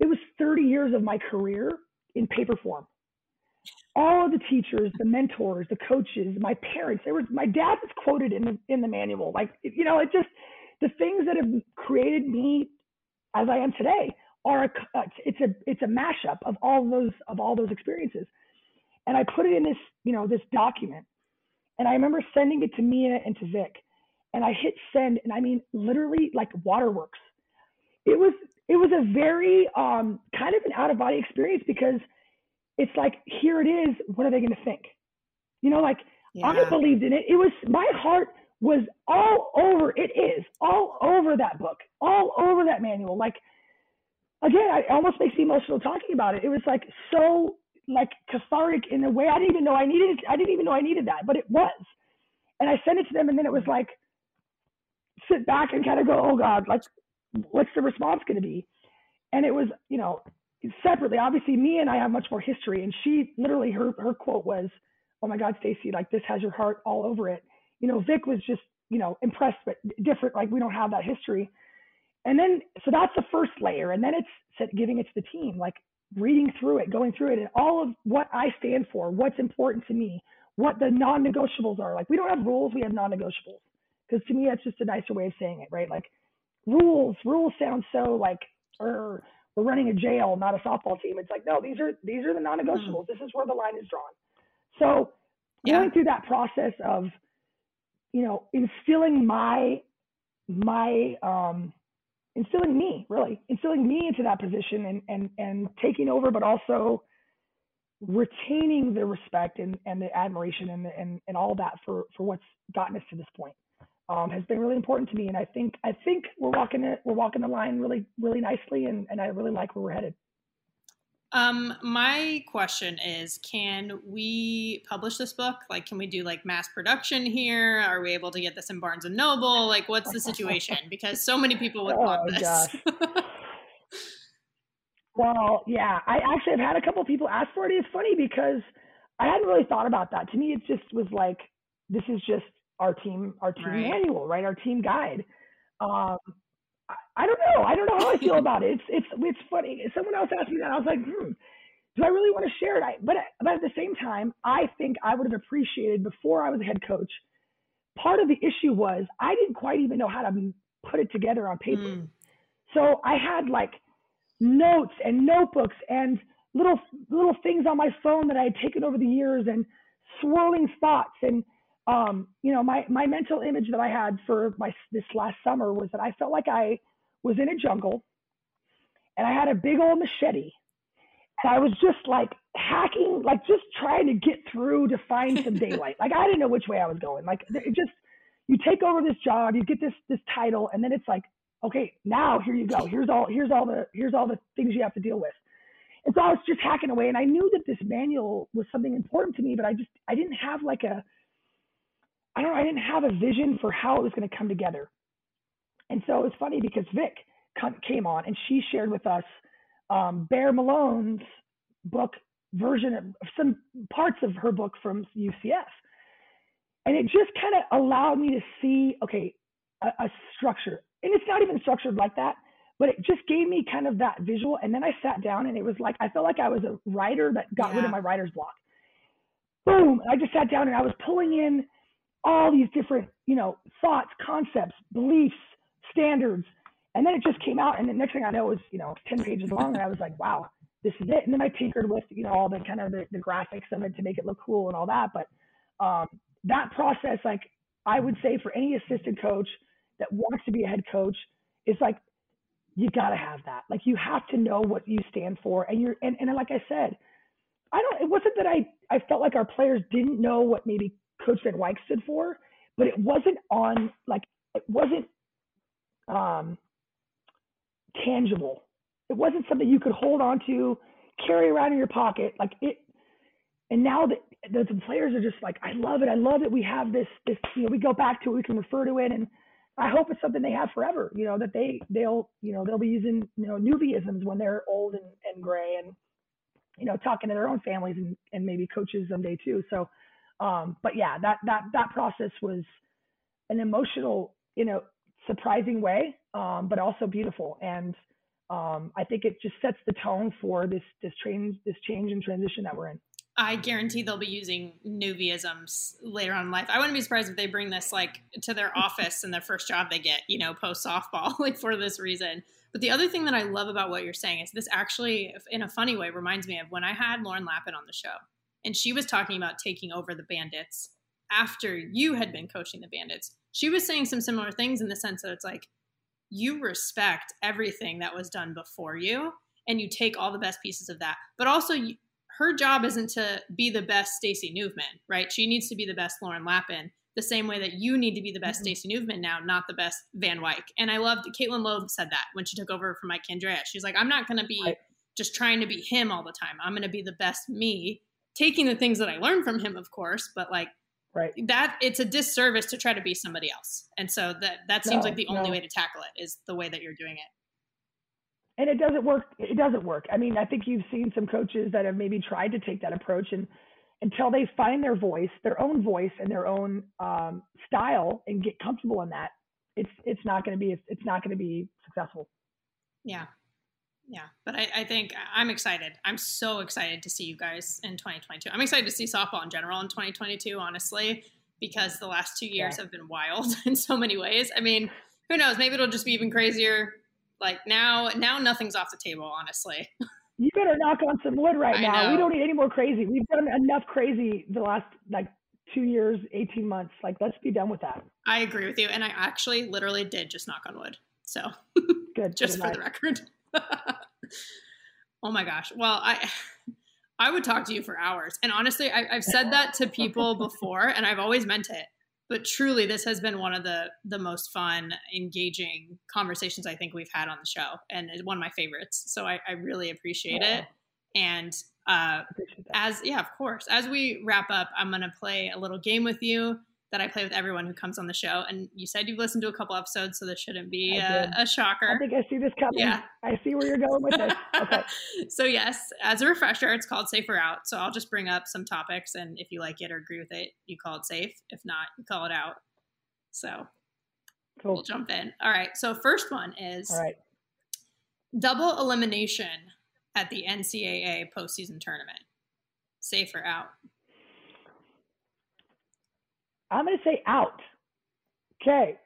[0.00, 1.70] it was 30 years of my career
[2.14, 2.86] in paper form.
[3.94, 7.90] All of the teachers, the mentors, the coaches, my parents, there was, my dad was
[8.02, 9.32] quoted in the, in the manual.
[9.34, 10.28] Like, you know, it just,
[10.80, 12.70] the things that have created me
[13.36, 14.14] as I am today
[14.44, 14.70] are, a,
[15.26, 18.26] it's a, it's a mashup of all those, of all those experiences.
[19.06, 21.04] And I put it in this, you know, this document
[21.78, 23.74] and I remember sending it to Mia and to Vic.
[24.34, 27.18] And I hit send, and I mean literally like waterworks.
[28.06, 28.32] It was
[28.68, 32.00] it was a very um, kind of an out of body experience because
[32.78, 33.96] it's like here it is.
[34.14, 34.82] What are they going to think?
[35.60, 35.98] You know, like
[36.34, 36.48] yeah.
[36.48, 37.24] I believed in it.
[37.28, 38.28] It was my heart
[38.60, 39.92] was all over.
[39.96, 43.16] It is all over that book, all over that manual.
[43.16, 43.34] Like
[44.42, 46.44] again, it almost makes me emotional talking about it.
[46.44, 47.56] It was like so
[47.88, 50.18] like cathartic in a way I didn't even know I needed.
[50.28, 51.70] I didn't even know I needed that, but it was.
[52.60, 53.88] And I sent it to them, and then it was like,
[55.30, 56.82] sit back and kind of go, oh God, like,
[57.50, 58.66] what's the response going to be?
[59.32, 60.22] And it was, you know,
[60.82, 61.18] separately.
[61.18, 64.68] Obviously, Mia and I have much more history, and she literally her her quote was,
[65.22, 67.42] "Oh my God, Stacey, like this has your heart all over it."
[67.80, 70.34] You know, Vic was just, you know, impressed, but different.
[70.34, 71.50] Like we don't have that history.
[72.24, 75.58] And then, so that's the first layer, and then it's giving it to the team.
[75.58, 75.74] Like
[76.16, 79.86] reading through it, going through it, and all of what I stand for, what's important
[79.88, 80.22] to me,
[80.56, 81.94] what the non-negotiables are.
[81.94, 83.60] Like we don't have rules, we have non-negotiables.
[84.08, 85.88] Because to me, that's just a nicer way of saying it, right?
[85.88, 86.04] Like
[86.66, 88.38] rules, rules sound so like,
[88.78, 89.22] or
[89.56, 91.18] we're running a jail, not a softball team.
[91.18, 93.04] It's like, no, these are these are the non-negotiables.
[93.04, 93.06] Mm.
[93.06, 94.02] This is where the line is drawn.
[94.78, 95.10] So
[95.66, 97.04] going through that process of,
[98.12, 99.82] you know, instilling my
[100.48, 101.72] my um
[102.34, 107.02] instilling me really instilling me into that position and and and taking over but also
[108.00, 112.42] retaining the respect and, and the admiration and, and and all that for for what's
[112.74, 113.54] gotten us to this point
[114.08, 117.00] um, has been really important to me and i think i think we're walking it
[117.04, 120.14] we're walking the line really really nicely and and i really like where we're headed
[121.34, 125.56] um, my question is, can we publish this book?
[125.70, 127.80] Like, can we do like mass production here?
[127.80, 129.66] Are we able to get this in Barnes and Noble?
[129.66, 130.76] Like, what's the situation?
[130.90, 132.68] Because so many people would oh, want this.
[135.14, 137.72] well, yeah, I actually have had a couple people ask for it.
[137.72, 138.60] It's funny because
[139.18, 140.30] I hadn't really thought about that.
[140.32, 141.38] To me, it just was like,
[141.88, 142.44] this is just
[142.78, 143.90] our team, our team right.
[143.90, 144.44] manual, right?
[144.44, 145.24] Our team guide.
[145.80, 146.18] Um,
[147.16, 147.62] I don't know.
[147.62, 148.72] I don't know how I feel about it.
[148.72, 149.84] It's it's it's funny.
[149.94, 150.70] Someone else asked me that.
[150.70, 151.32] I was like, hmm,
[151.96, 152.82] do I really want to share it?
[152.82, 156.50] I, but but at the same time, I think I would have appreciated before I
[156.50, 157.10] was a head coach.
[157.98, 160.52] Part of the issue was I didn't quite even know how to
[160.90, 161.82] put it together on paper.
[161.82, 162.08] Mm.
[162.74, 163.72] So I had like
[164.40, 166.18] notes and notebooks and
[166.54, 166.78] little
[167.10, 169.64] little things on my phone that I had taken over the years and
[170.20, 171.44] swirling thoughts and
[171.86, 175.72] um, you know, my my mental image that I had for my this last summer
[175.72, 176.78] was that I felt like I
[177.22, 178.04] was in a jungle
[179.16, 180.52] and I had a big old machete
[181.42, 185.54] and I was just like hacking, like just trying to get through to find some
[185.58, 185.96] daylight.
[185.98, 187.24] like I didn't know which way I was going.
[187.24, 187.90] Like it just
[188.48, 191.24] you take over this job, you get this this title, and then it's like,
[191.64, 192.86] okay, now here you go.
[192.86, 195.32] Here's all here's all the here's all the things you have to deal with.
[196.04, 198.94] And so I was just hacking away, and I knew that this manual was something
[198.94, 201.04] important to me, but I just I didn't have like a
[202.34, 204.48] I don't know, I didn't have a vision for how it was going to come
[204.48, 204.90] together.
[205.90, 207.14] And so it was funny because Vic
[207.86, 209.24] came on and she shared with us
[209.90, 211.22] um, Ball-Malone's
[211.84, 212.12] book
[212.54, 213.04] version of
[213.36, 213.56] some
[213.92, 215.68] parts of her book from UCF.
[216.86, 219.34] And it just kind of allowed me to see, okay,
[219.82, 220.82] a, a structure.
[221.02, 222.34] And it's not even structured like that,
[222.78, 224.58] but it just gave me kind of that visual.
[224.62, 226.78] And then I sat down and it was like, I felt like I was a
[226.86, 227.76] writer that got yeah.
[227.76, 228.54] rid of my writer's block.
[229.66, 230.00] Boom.
[230.10, 231.64] I just sat down and I was pulling in
[232.24, 235.34] all these different, you know, thoughts, concepts, beliefs,
[235.90, 236.44] standards.
[236.94, 237.78] And then it just came out.
[237.78, 239.74] And the next thing I know is, you know, 10 pages long.
[239.74, 240.46] And I was like, wow,
[240.84, 241.24] this is it.
[241.24, 243.82] And then I tinkered with, you know, all the kind of the, the graphics of
[243.82, 245.10] it to make it look cool and all that.
[245.14, 246.08] But um,
[246.44, 247.40] that process, like
[247.86, 249.48] I would say for any assistant coach
[249.98, 251.16] that wants to be a head coach,
[251.66, 251.96] is like
[252.74, 253.62] you gotta have that.
[253.70, 255.64] Like you have to know what you stand for.
[255.64, 256.96] And you're and, and like I said,
[257.72, 260.94] I don't it wasn't that I I felt like our players didn't know what maybe
[261.24, 262.38] Coach Van Wyk stood for,
[262.76, 264.22] but it wasn't on like
[264.54, 265.06] it wasn't
[266.08, 266.58] um
[268.04, 268.64] tangible.
[269.10, 270.78] It wasn't something you could hold on to,
[271.26, 272.34] carry around in your pocket.
[272.38, 272.78] Like it
[273.70, 274.18] and now that
[274.52, 276.08] the, the players are just like, I love it.
[276.08, 278.42] I love that we have this, this, you know, we go back to it, we
[278.42, 279.10] can refer to it.
[279.12, 279.26] And
[279.78, 282.78] I hope it's something they have forever, you know, that they, they'll, you know, they'll
[282.78, 285.94] be using, you know, Newbieisms when they're old and, and gray and,
[286.78, 289.62] you know, talking to their own families and, and maybe coaches someday too.
[289.70, 289.88] So,
[290.42, 292.64] um, but yeah, that, that, that process was
[293.48, 294.82] an emotional, you know,
[295.26, 297.58] surprising way, um, but also beautiful.
[297.62, 297.94] And,
[298.50, 302.22] um, I think it just sets the tone for this, this change, this change and
[302.22, 303.00] transition that we're in.
[303.36, 306.66] I guarantee they'll be using Newbieisms later on in life.
[306.68, 309.68] I wouldn't be surprised if they bring this like to their office and their first
[309.68, 312.42] job they get, you know, post softball, like for this reason.
[312.72, 315.62] But the other thing that I love about what you're saying is this actually, in
[315.62, 318.14] a funny way, reminds me of when I had Lauren Lappin on the show,
[318.64, 320.90] and she was talking about taking over the Bandits
[321.30, 323.34] after you had been coaching the Bandits.
[323.52, 325.66] She was saying some similar things in the sense that it's like
[326.30, 329.32] you respect everything that was done before you
[329.68, 331.94] and you take all the best pieces of that but also you,
[332.38, 335.30] her job isn't to be the best Stacey Nuveman, right?
[335.30, 338.22] She needs to be the best Lauren Lappin, the same way that you need to
[338.22, 338.74] be the best mm-hmm.
[338.74, 340.64] Stacey Nuveman now, not the best Van Wyk.
[340.78, 343.60] And I loved Caitlin Lowe said that when she took over from Mike Candrea.
[343.66, 344.76] She's like, I'm not going to be right.
[345.16, 346.56] just trying to be him all the time.
[346.62, 348.00] I'm going to be the best me,
[348.34, 350.68] taking the things that I learned from him, of course, but like
[351.14, 353.88] right that it's a disservice to try to be somebody else.
[353.98, 355.50] And so that that seems no, like the only no.
[355.50, 357.30] way to tackle it is the way that you're doing it
[358.58, 359.24] and it doesn't work.
[359.38, 360.06] It doesn't work.
[360.12, 362.92] I mean, I think you've seen some coaches that have maybe tried to take that
[362.92, 363.46] approach and
[364.02, 368.58] until they find their voice, their own voice and their own um, style and get
[368.58, 369.30] comfortable in that,
[369.76, 372.28] it's it's not going to be it's not going to be successful.
[373.04, 373.26] Yeah,
[374.08, 374.26] yeah.
[374.44, 375.92] But I, I think I'm excited.
[376.04, 378.50] I'm so excited to see you guys in 2022.
[378.52, 380.58] I'm excited to see softball in general in 2022.
[380.58, 381.24] Honestly,
[381.60, 382.84] because the last two years yeah.
[382.84, 384.50] have been wild in so many ways.
[384.56, 384.90] I mean,
[385.28, 385.58] who knows?
[385.58, 386.94] Maybe it'll just be even crazier
[387.42, 389.88] like now, now nothing's off the table, honestly.
[390.38, 392.02] You better knock on some wood right I now.
[392.04, 392.12] Know.
[392.12, 393.04] We don't need any more crazy.
[393.04, 395.28] We've done enough crazy the last like
[395.74, 396.92] two years, 18 months.
[397.02, 398.02] Like, let's be done with that.
[398.26, 398.88] I agree with you.
[398.88, 400.96] And I actually literally did just knock on wood.
[401.24, 401.42] So
[402.16, 402.36] good.
[402.36, 403.20] just for the record.
[405.22, 405.72] oh my gosh.
[405.76, 406.28] Well, I,
[407.18, 408.38] I would talk to you for hours.
[408.42, 411.86] And honestly, I, have said that to people before and I've always meant it
[412.32, 416.94] but truly this has been one of the the most fun engaging conversations i think
[416.94, 419.90] we've had on the show and it's one of my favorites so i, I really
[419.90, 420.58] appreciate yeah.
[420.58, 420.64] it
[421.14, 421.52] and
[421.86, 422.22] uh,
[422.72, 426.04] as yeah of course as we wrap up i'm going to play a little game
[426.04, 426.58] with you
[426.92, 428.44] that I play with everyone who comes on the show.
[428.46, 431.46] And you said you've listened to a couple episodes, so this shouldn't be a, a,
[431.46, 431.90] shocker.
[431.90, 432.78] I think I see this coming.
[432.78, 433.00] Yeah.
[433.24, 434.32] I see where you're going with this.
[434.62, 434.82] Okay.
[435.28, 437.60] so, yes, as a refresher, it's called Safer Out.
[437.64, 440.30] So, I'll just bring up some topics, and if you like it or agree with
[440.30, 441.32] it, you call it safe.
[441.48, 442.56] If not, you call it out.
[443.32, 443.66] So,
[444.62, 444.74] cool.
[444.74, 445.32] we'll jump in.
[445.42, 445.70] All right.
[445.74, 447.16] So, first one is All right.
[448.38, 449.48] double elimination
[450.14, 452.20] at the NCAA postseason tournament.
[453.00, 453.66] Safer out?
[456.72, 457.60] I'm going to say out.
[458.62, 458.96] Okay.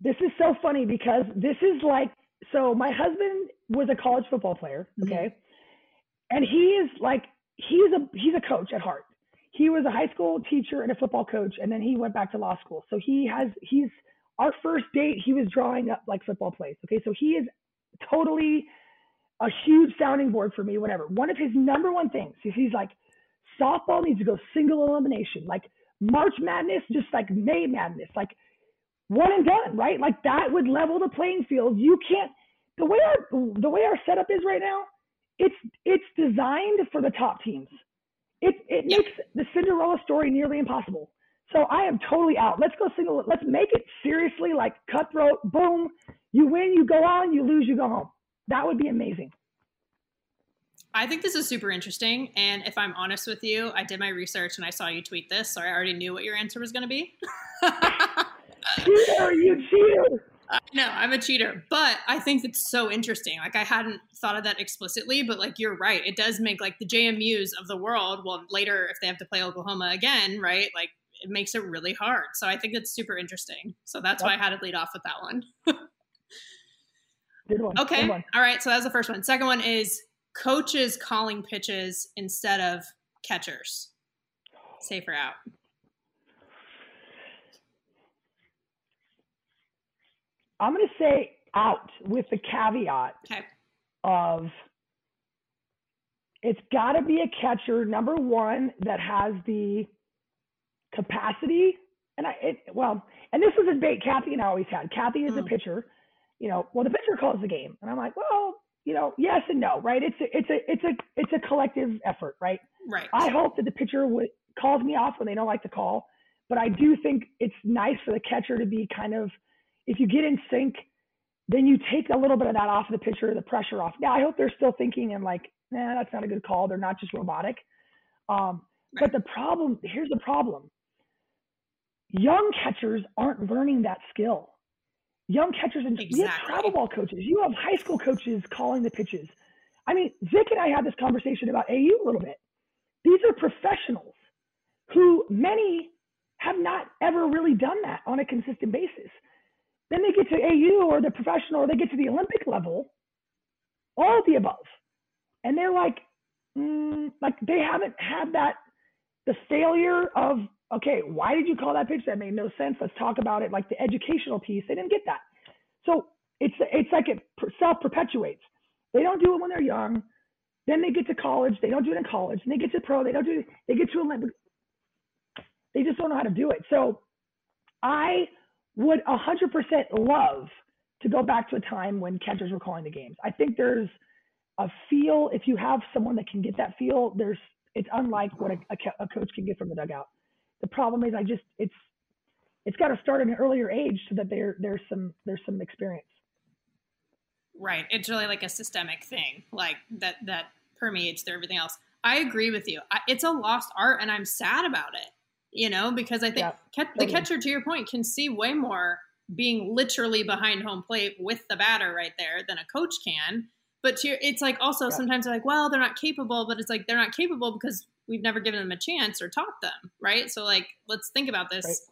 [0.00, 2.10] This is so funny because this is like,
[2.52, 4.88] so my husband was a college football player.
[5.00, 5.12] Mm-hmm.
[5.12, 5.26] Okay.
[5.26, 6.36] Mm-hmm.
[6.36, 7.24] And he is like,
[7.56, 9.04] he's a, he's a coach at heart.
[9.52, 11.54] He was a high school teacher and a football coach.
[11.62, 12.84] And then he went back to law school.
[12.90, 13.88] So he has, he's,
[14.38, 16.76] our first date, he was drawing up like football plays.
[16.86, 17.00] Okay.
[17.04, 17.46] So he is
[18.10, 18.66] totally
[19.40, 21.06] a huge sounding board for me, whatever.
[21.06, 22.90] One of his number one things is he's like,
[23.60, 25.46] softball needs to go single elimination.
[25.46, 25.62] Like,
[26.10, 28.30] March Madness, just like May Madness, like
[29.08, 30.00] one and done, right?
[30.00, 31.78] Like that would level the playing field.
[31.78, 32.30] You can't
[32.78, 33.28] the way our
[33.60, 34.84] the way our setup is right now.
[35.38, 37.68] It's it's designed for the top teams.
[38.40, 41.10] It it makes the Cinderella story nearly impossible.
[41.52, 42.58] So I am totally out.
[42.60, 43.22] Let's go single.
[43.26, 45.38] Let's make it seriously like cutthroat.
[45.44, 45.88] Boom,
[46.32, 47.32] you win, you go on.
[47.32, 48.08] You lose, you go home.
[48.48, 49.30] That would be amazing.
[50.94, 52.30] I think this is super interesting.
[52.36, 55.28] And if I'm honest with you, I did my research and I saw you tweet
[55.28, 57.14] this, so I already knew what your answer was going to be.
[58.78, 60.24] cheater, you cheater.
[60.72, 63.38] No, I'm a cheater, but I think it's so interesting.
[63.38, 66.06] Like I hadn't thought of that explicitly, but like you're right.
[66.06, 68.20] It does make like the JMU's of the world.
[68.24, 70.70] Well, later if they have to play Oklahoma again, right?
[70.74, 70.90] Like
[71.22, 72.26] it makes it really hard.
[72.34, 73.74] So I think it's super interesting.
[73.84, 74.28] So that's yep.
[74.28, 75.42] why I had to lead off with that one.
[77.48, 77.78] Good one.
[77.78, 78.02] Okay.
[78.02, 78.24] Good one.
[78.34, 78.62] All right.
[78.62, 79.22] So that's the first one.
[79.22, 80.00] Second one is
[80.34, 82.84] coaches calling pitches instead of
[83.26, 83.90] catchers.
[84.80, 85.34] Safer out.
[90.60, 93.44] I'm going to say out with the caveat okay.
[94.02, 94.48] of
[96.42, 99.86] it's got to be a catcher number one that has the
[100.94, 101.76] capacity
[102.18, 103.04] and I it, well
[103.34, 104.92] and this was a debate Kathy and I always had.
[104.92, 105.40] Kathy is mm.
[105.40, 105.86] a pitcher,
[106.38, 106.68] you know.
[106.72, 108.54] Well, the pitcher calls the game, and I'm like, well,
[108.84, 110.02] you know, yes and no, right?
[110.02, 112.60] It's a it's a it's a it's a collective effort, right?
[112.88, 113.08] Right.
[113.12, 114.28] I hope that the pitcher would
[114.60, 116.06] calls me off when they don't like the call,
[116.48, 119.30] but I do think it's nice for the catcher to be kind of
[119.86, 120.74] if you get in sync,
[121.48, 123.94] then you take a little bit of that off of the pitcher, the pressure off.
[124.00, 126.68] Now I hope they're still thinking and like, nah, that's not a good call.
[126.68, 127.56] They're not just robotic.
[128.28, 128.62] Um,
[129.00, 130.70] but the problem here's the problem.
[132.10, 134.53] Young catchers aren't learning that skill.
[135.28, 136.20] Young catchers and exactly.
[136.20, 137.18] you have travel ball coaches.
[137.20, 139.28] You have high school coaches calling the pitches.
[139.86, 142.36] I mean, Vic and I had this conversation about AU a little bit.
[143.04, 144.14] These are professionals
[144.92, 145.90] who many
[146.38, 149.10] have not ever really done that on a consistent basis.
[149.90, 152.92] Then they get to AU or the professional or they get to the Olympic level,
[153.96, 154.64] all of the above.
[155.42, 156.00] And they're like,
[156.56, 158.54] mm, like they haven't had that,
[159.26, 160.38] the failure of,
[160.76, 162.02] okay, why did you call that pitch?
[162.06, 162.76] That made no sense.
[162.80, 163.52] Let's talk about it.
[163.52, 165.20] Like the educational piece, they didn't get that.
[165.86, 166.06] So
[166.40, 167.20] it's, it's like it
[167.58, 168.42] self perpetuates.
[168.92, 170.02] They don't do it when they're young.
[170.66, 171.54] Then they get to college.
[171.60, 172.40] They don't do it in college.
[172.44, 173.04] And they get to pro.
[173.04, 173.46] They don't do it.
[173.68, 174.30] They get to Olympic.
[175.74, 176.62] They just don't know how to do it.
[176.70, 177.00] So
[177.82, 178.24] I
[178.76, 180.48] would 100% love
[181.02, 183.16] to go back to a time when catchers were calling the games.
[183.22, 183.88] I think there's
[184.58, 187.12] a feel if you have someone that can get that feel.
[187.16, 187.38] There's
[187.74, 190.08] it's unlike what a, a, a coach can get from the dugout.
[190.64, 191.74] The problem is I just it's
[192.64, 195.60] it's got to start at an earlier age so that there there's some there's some
[195.60, 196.06] experience.
[197.60, 197.84] Right.
[197.90, 200.46] It's really like a systemic thing, like that that
[200.78, 201.76] permeates through everything else.
[202.02, 202.80] I agree with you.
[202.90, 205.10] I, it's a lost art, and I'm sad about it
[205.54, 207.06] you know, because I think yeah, totally.
[207.06, 208.98] the catcher, to your point, can see way more
[209.34, 213.48] being literally behind home plate with the batter right there than a coach can.
[213.80, 214.96] But your, it's like also yeah.
[214.96, 218.22] sometimes they're like, well, they're not capable, but it's like they're not capable because we've
[218.22, 220.30] never given them a chance or taught them, right?
[220.30, 221.82] So like, let's think about this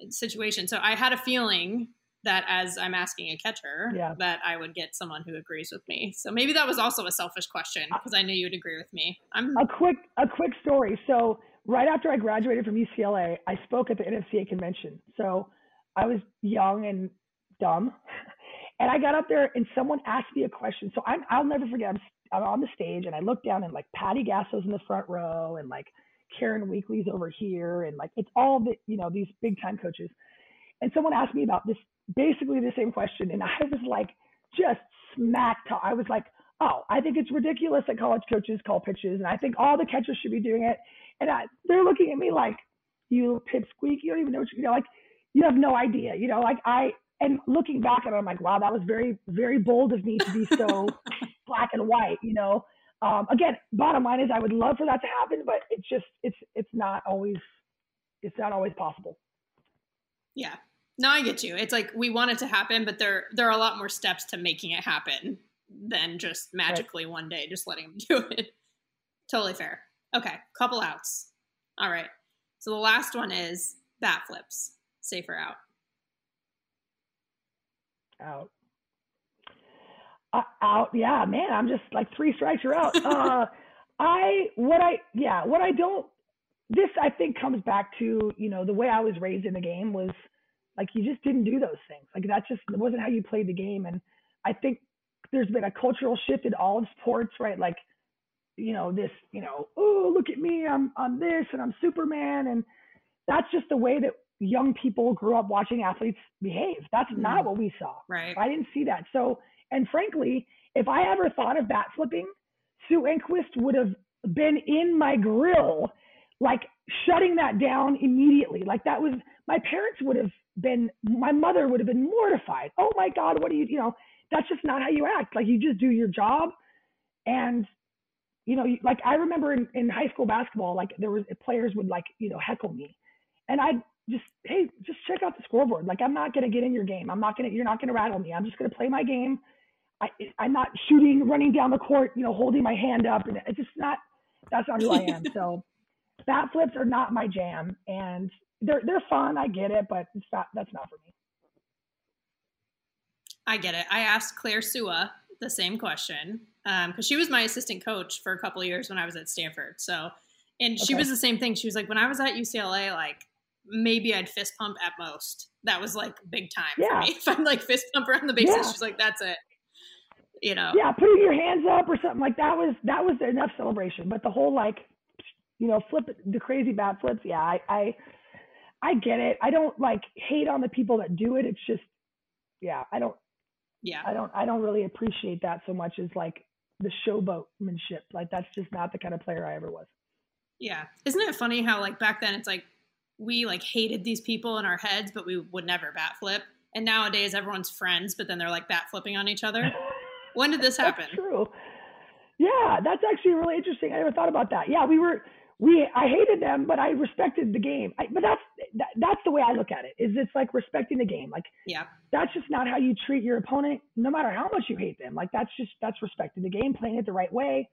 [0.00, 0.12] right.
[0.12, 0.68] situation.
[0.68, 1.88] So I had a feeling
[2.24, 4.14] that as I'm asking a catcher, yeah.
[4.18, 6.12] that I would get someone who agrees with me.
[6.16, 9.18] So maybe that was also a selfish question because I knew you'd agree with me.
[9.32, 10.98] I'm a quick a quick story.
[11.06, 15.00] So right after I graduated from UCLA, I spoke at the NFCA convention.
[15.16, 15.48] So
[15.96, 17.10] I was young and
[17.60, 17.92] dumb.
[18.80, 20.92] And I got up there and someone asked me a question.
[20.94, 21.88] So I'm, I'll never forget.
[21.88, 22.00] I'm,
[22.32, 25.08] I'm on the stage and I look down and like Patty Gasso's in the front
[25.08, 25.86] row and like
[26.38, 27.84] Karen Weekly's over here.
[27.84, 30.10] And like, it's all the, you know, these big time coaches.
[30.80, 31.76] And someone asked me about this,
[32.16, 33.30] basically the same question.
[33.30, 34.10] And I was like,
[34.56, 34.80] just
[35.16, 35.80] smack talk.
[35.82, 36.24] I was like,
[36.60, 39.20] oh, I think it's ridiculous that college coaches call pitches.
[39.20, 40.76] And I think all the catchers should be doing it.
[41.20, 42.56] And I, they're looking at me like,
[43.10, 44.84] you pipsqueak, you don't even know what you, you know, like,
[45.34, 48.40] you have no idea, you know, like I, and looking back at it, I'm like,
[48.40, 50.88] wow, that was very, very bold of me to be so
[51.48, 52.64] black and white, you know.
[53.02, 56.04] Um, again, bottom line is I would love for that to happen, but it's just,
[56.22, 57.36] it's, it's not always,
[58.22, 59.18] it's not always possible.
[60.34, 60.54] Yeah.
[60.98, 61.56] No, I get you.
[61.56, 64.24] It's like we want it to happen, but there there are a lot more steps
[64.26, 65.38] to making it happen
[65.70, 67.12] than just magically right.
[67.12, 68.50] one day just letting them do it.
[69.30, 69.80] totally fair.
[70.16, 71.28] Okay, couple outs.
[71.78, 72.08] All right.
[72.58, 74.72] So the last one is bat flips.
[75.00, 75.54] Safer out.
[78.20, 78.50] Out.
[80.38, 80.90] Uh, out.
[80.94, 81.52] Yeah, man.
[81.52, 82.94] I'm just like three strikes you're out.
[83.04, 83.46] uh,
[84.00, 86.06] I what I yeah what I don't.
[86.70, 89.60] This I think comes back to you know the way I was raised in the
[89.60, 90.10] game was
[90.76, 92.04] like you just didn't do those things.
[92.14, 93.86] Like that just wasn't how you played the game.
[93.86, 94.00] And
[94.44, 94.78] I think
[95.32, 97.58] there's been a cultural shift in all of sports, right?
[97.58, 97.76] Like
[98.58, 102.48] you know, this, you know, oh, look at me, I'm I'm this and I'm Superman.
[102.48, 102.64] And
[103.26, 104.10] that's just the way that
[104.40, 106.78] young people grew up watching athletes behave.
[106.92, 107.94] That's not what we saw.
[108.08, 108.36] Right.
[108.36, 109.04] I didn't see that.
[109.12, 109.38] So,
[109.70, 112.26] and frankly, if I ever thought of bat flipping,
[112.88, 113.94] Sue Enquist would have
[114.34, 115.90] been in my grill,
[116.40, 116.62] like
[117.06, 118.62] shutting that down immediately.
[118.64, 119.14] Like that was,
[119.46, 122.70] my parents would have been, my mother would have been mortified.
[122.78, 123.94] Oh my God, what do you, you know,
[124.30, 125.34] that's just not how you act.
[125.34, 126.50] Like you just do your job.
[127.26, 127.66] And
[128.46, 131.88] you know, like I remember in, in high school basketball, like there was players would
[131.88, 132.96] like, you know, heckle me
[133.48, 135.84] and I'd just, hey, just check out the scoreboard.
[135.86, 137.10] Like I'm not going to get in your game.
[137.10, 138.32] I'm not going to, you're not going to rattle me.
[138.32, 139.38] I'm just going to play my game.
[140.00, 143.26] I, I'm not shooting, running down the court, you know, holding my hand up.
[143.26, 143.98] And it's just not,
[144.50, 145.22] that's not who I am.
[145.34, 145.64] So
[146.26, 148.30] bat flips are not my jam and
[148.60, 149.38] they're, they're fun.
[149.38, 151.12] I get it, but it's not, that's not for me.
[153.46, 153.86] I get it.
[153.90, 158.32] I asked Claire Sua the same question because um, she was my assistant coach for
[158.32, 159.76] a couple years when I was at Stanford.
[159.78, 160.10] So,
[160.60, 160.84] and okay.
[160.84, 161.54] she was the same thing.
[161.54, 163.24] She was like, when I was at UCLA, like
[163.66, 165.48] maybe I'd fist pump at most.
[165.64, 167.00] That was like big time yeah.
[167.00, 167.12] for me.
[167.16, 168.62] If I'm like fist pump around the bases, yeah.
[168.70, 169.36] she's like, that's it.
[170.42, 170.72] You know.
[170.74, 174.08] Yeah, putting your hands up or something like that was that was enough celebration.
[174.08, 174.78] But the whole like,
[175.58, 177.20] you know, flip the crazy bat flips.
[177.24, 177.96] Yeah, I I,
[178.82, 179.38] I get it.
[179.42, 181.44] I don't like hate on the people that do it.
[181.44, 181.82] It's just,
[182.60, 183.16] yeah, I don't.
[183.82, 184.02] Yeah.
[184.06, 186.44] I don't I don't really appreciate that so much as like
[186.80, 188.02] the showboatmanship.
[188.12, 189.86] Like that's just not the kind of player I ever was.
[190.58, 190.84] Yeah.
[191.04, 192.64] Isn't it funny how like back then it's like
[193.18, 196.42] we like hated these people in our heads, but we would never bat flip.
[196.74, 199.72] And nowadays everyone's friends, but then they're like bat flipping on each other.
[200.38, 201.04] when did this happen?
[201.06, 201.48] That's true.
[202.38, 203.92] Yeah, that's actually really interesting.
[203.92, 204.68] I never thought about that.
[204.68, 205.24] Yeah, we were
[205.58, 207.92] we I hated them, but I respected the game.
[207.98, 208.40] I, but that's
[208.74, 209.94] that, that's the way I look at it.
[209.98, 211.30] Is it's like respecting the game.
[211.30, 214.76] Like yeah, that's just not how you treat your opponent, no matter how much you
[214.76, 215.16] hate them.
[215.16, 217.68] Like that's just that's respecting the game, playing it the right way.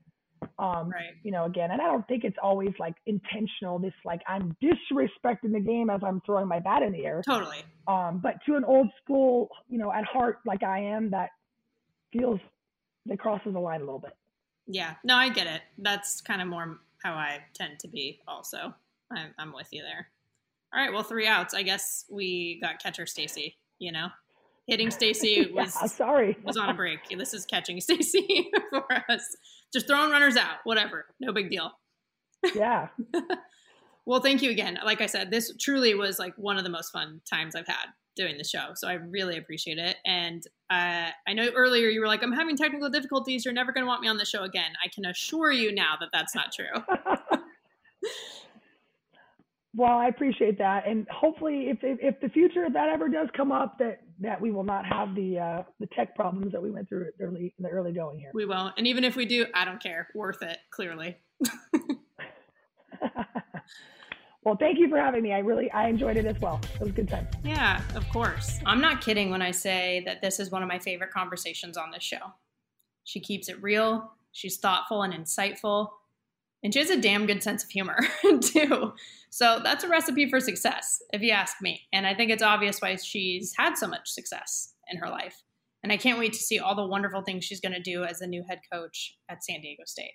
[0.58, 1.14] Um, right.
[1.22, 3.78] You know, again, and I don't think it's always like intentional.
[3.78, 7.22] This like I'm disrespecting the game as I'm throwing my bat in the air.
[7.28, 7.64] Totally.
[7.88, 11.30] Um, but to an old school, you know, at heart like I am, that
[12.12, 12.40] feels
[13.06, 14.16] that crosses the line a little bit.
[14.68, 14.96] Yeah.
[15.04, 15.62] No, I get it.
[15.78, 18.74] That's kind of more how I tend to be also.
[19.12, 20.08] I'm, I'm with you there.
[20.74, 21.54] All right, well, three outs.
[21.54, 24.08] I guess we got catcher Stacey, you know?
[24.68, 27.00] Hitting Stacey was yeah, sorry was on a break.
[27.16, 29.36] This is catching Stacey for us.
[29.72, 31.06] Just throwing runners out, whatever.
[31.20, 31.72] No big deal.
[32.56, 32.88] Yeah.
[34.06, 34.80] well, thank you again.
[34.84, 37.88] Like I said, this truly was like one of the most fun times I've had
[38.16, 38.70] doing the show.
[38.76, 39.98] So I really appreciate it.
[40.06, 43.46] And uh, I know earlier you were like, I'm having technical difficulties.
[43.46, 44.72] You're never going to want me on the show again.
[44.84, 46.66] I can assure you now that that's not true.
[49.76, 50.88] well, I appreciate that.
[50.88, 54.40] And hopefully if, if, if, the future, if that ever does come up, that, that
[54.40, 57.64] we will not have the, uh, the tech problems that we went through early in
[57.64, 58.32] the early going here.
[58.34, 58.74] We won't.
[58.78, 60.08] And even if we do, I don't care.
[60.16, 61.18] Worth it, clearly.
[64.46, 65.34] Well, thank you for having me.
[65.34, 66.62] I really I enjoyed it as well.
[66.76, 67.28] It was a good time.
[67.44, 68.60] Yeah, of course.
[68.64, 71.90] I'm not kidding when I say that this is one of my favorite conversations on
[71.90, 72.34] this show.
[73.06, 75.90] She keeps it real, she's thoughtful and insightful,
[76.64, 77.98] and she has a damn good sense of humor,
[78.42, 78.94] too.
[79.32, 81.82] So that's a recipe for success, if you ask me.
[81.92, 85.42] And I think it's obvious why she's had so much success in her life.
[85.84, 88.20] And I can't wait to see all the wonderful things she's going to do as
[88.20, 90.14] the new head coach at San Diego State.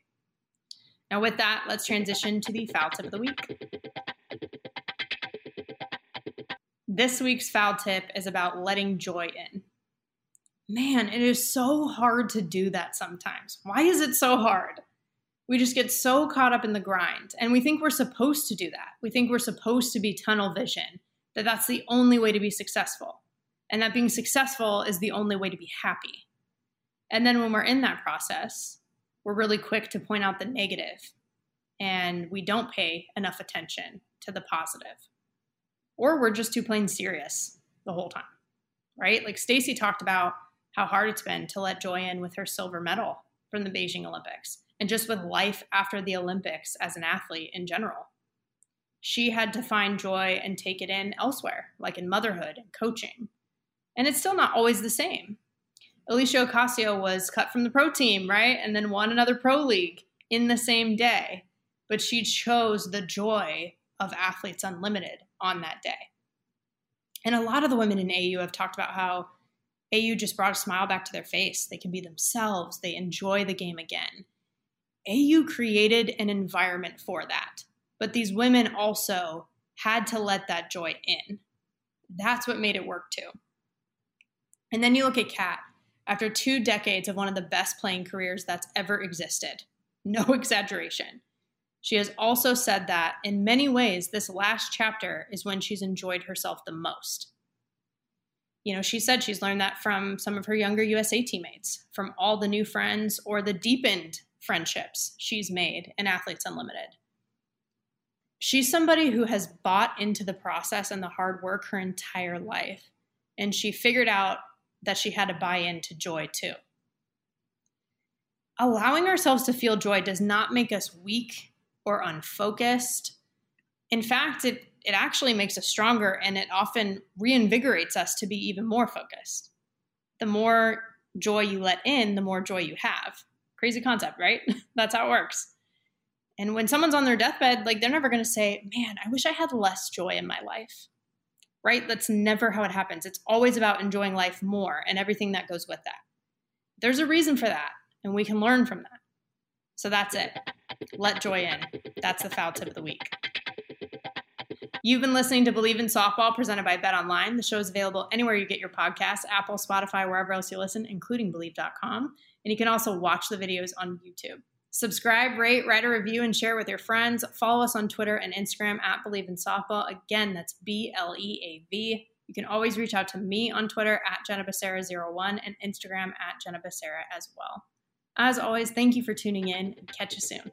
[1.10, 3.58] Now, with that, let's transition to the foul tip of the week.
[6.92, 9.62] This week's foul tip is about letting joy in.
[10.68, 13.58] Man, it is so hard to do that sometimes.
[13.62, 14.80] Why is it so hard?
[15.48, 18.56] We just get so caught up in the grind and we think we're supposed to
[18.56, 18.88] do that.
[19.02, 20.98] We think we're supposed to be tunnel vision,
[21.36, 23.22] that that's the only way to be successful,
[23.70, 26.26] and that being successful is the only way to be happy.
[27.08, 28.78] And then when we're in that process,
[29.24, 31.12] we're really quick to point out the negative
[31.78, 35.09] and we don't pay enough attention to the positive
[36.00, 38.22] or we're just too plain serious the whole time,
[38.98, 39.22] right?
[39.22, 40.32] Like Stacey talked about
[40.72, 43.18] how hard it's been to let Joy in with her silver medal
[43.50, 47.66] from the Beijing Olympics and just with life after the Olympics as an athlete in
[47.66, 48.08] general.
[49.02, 53.28] She had to find joy and take it in elsewhere, like in motherhood and coaching.
[53.94, 55.36] And it's still not always the same.
[56.10, 58.58] Aleshia Ocasio was cut from the pro team, right?
[58.62, 61.44] And then won another pro league in the same day.
[61.90, 66.08] But she chose the joy of Athletes Unlimited on that day.
[67.24, 69.26] And a lot of the women in AU have talked about how
[69.92, 71.66] AU just brought a smile back to their face.
[71.66, 74.24] They can be themselves, they enjoy the game again.
[75.08, 77.64] AU created an environment for that.
[77.98, 81.38] But these women also had to let that joy in.
[82.16, 83.30] That's what made it work too.
[84.72, 85.58] And then you look at Cat,
[86.06, 89.64] after two decades of one of the best playing careers that's ever existed,
[90.04, 91.20] no exaggeration.
[91.80, 96.24] She has also said that in many ways, this last chapter is when she's enjoyed
[96.24, 97.28] herself the most.
[98.64, 102.14] You know, she said she's learned that from some of her younger USA teammates, from
[102.18, 106.96] all the new friends or the deepened friendships she's made in Athletes Unlimited.
[108.38, 112.90] She's somebody who has bought into the process and the hard work her entire life,
[113.38, 114.38] and she figured out
[114.82, 116.52] that she had to buy into joy too.
[118.58, 121.49] allowing ourselves to feel joy does not make us weak
[121.84, 123.18] or unfocused.
[123.90, 128.36] In fact, it, it actually makes us stronger and it often reinvigorates us to be
[128.36, 129.50] even more focused.
[130.20, 130.82] The more
[131.18, 133.24] joy you let in, the more joy you have.
[133.56, 134.40] Crazy concept, right?
[134.74, 135.54] That's how it works.
[136.38, 139.26] And when someone's on their deathbed, like they're never going to say, Man, I wish
[139.26, 140.86] I had less joy in my life.
[141.62, 141.86] Right?
[141.86, 143.04] That's never how it happens.
[143.04, 145.98] It's always about enjoying life more and everything that goes with that.
[146.80, 147.72] There's a reason for that,
[148.02, 148.99] and we can learn from that.
[149.80, 150.38] So that's it.
[150.98, 151.58] Let joy in.
[152.02, 153.00] That's the foul tip of the week.
[154.82, 157.38] You've been listening to Bleav in Softball presented by Bet Online.
[157.38, 160.84] The show is available anywhere you get your podcasts Apple, Spotify, wherever else you listen,
[160.84, 162.14] including Bleav.com.
[162.44, 164.42] And you can also watch the videos on YouTube.
[164.70, 167.24] Subscribe, rate, write a review, and share with your friends.
[167.32, 169.86] Follow us on Twitter and Instagram at Bleav in Softball.
[169.90, 172.06] Again, that's B L E A V.
[172.26, 176.38] You can always reach out to me on Twitter at Jenna Becerra01 and Instagram at
[176.44, 177.64] Jenna Becerra as well.
[178.22, 180.52] As always, thank you for tuning in and catch you soon.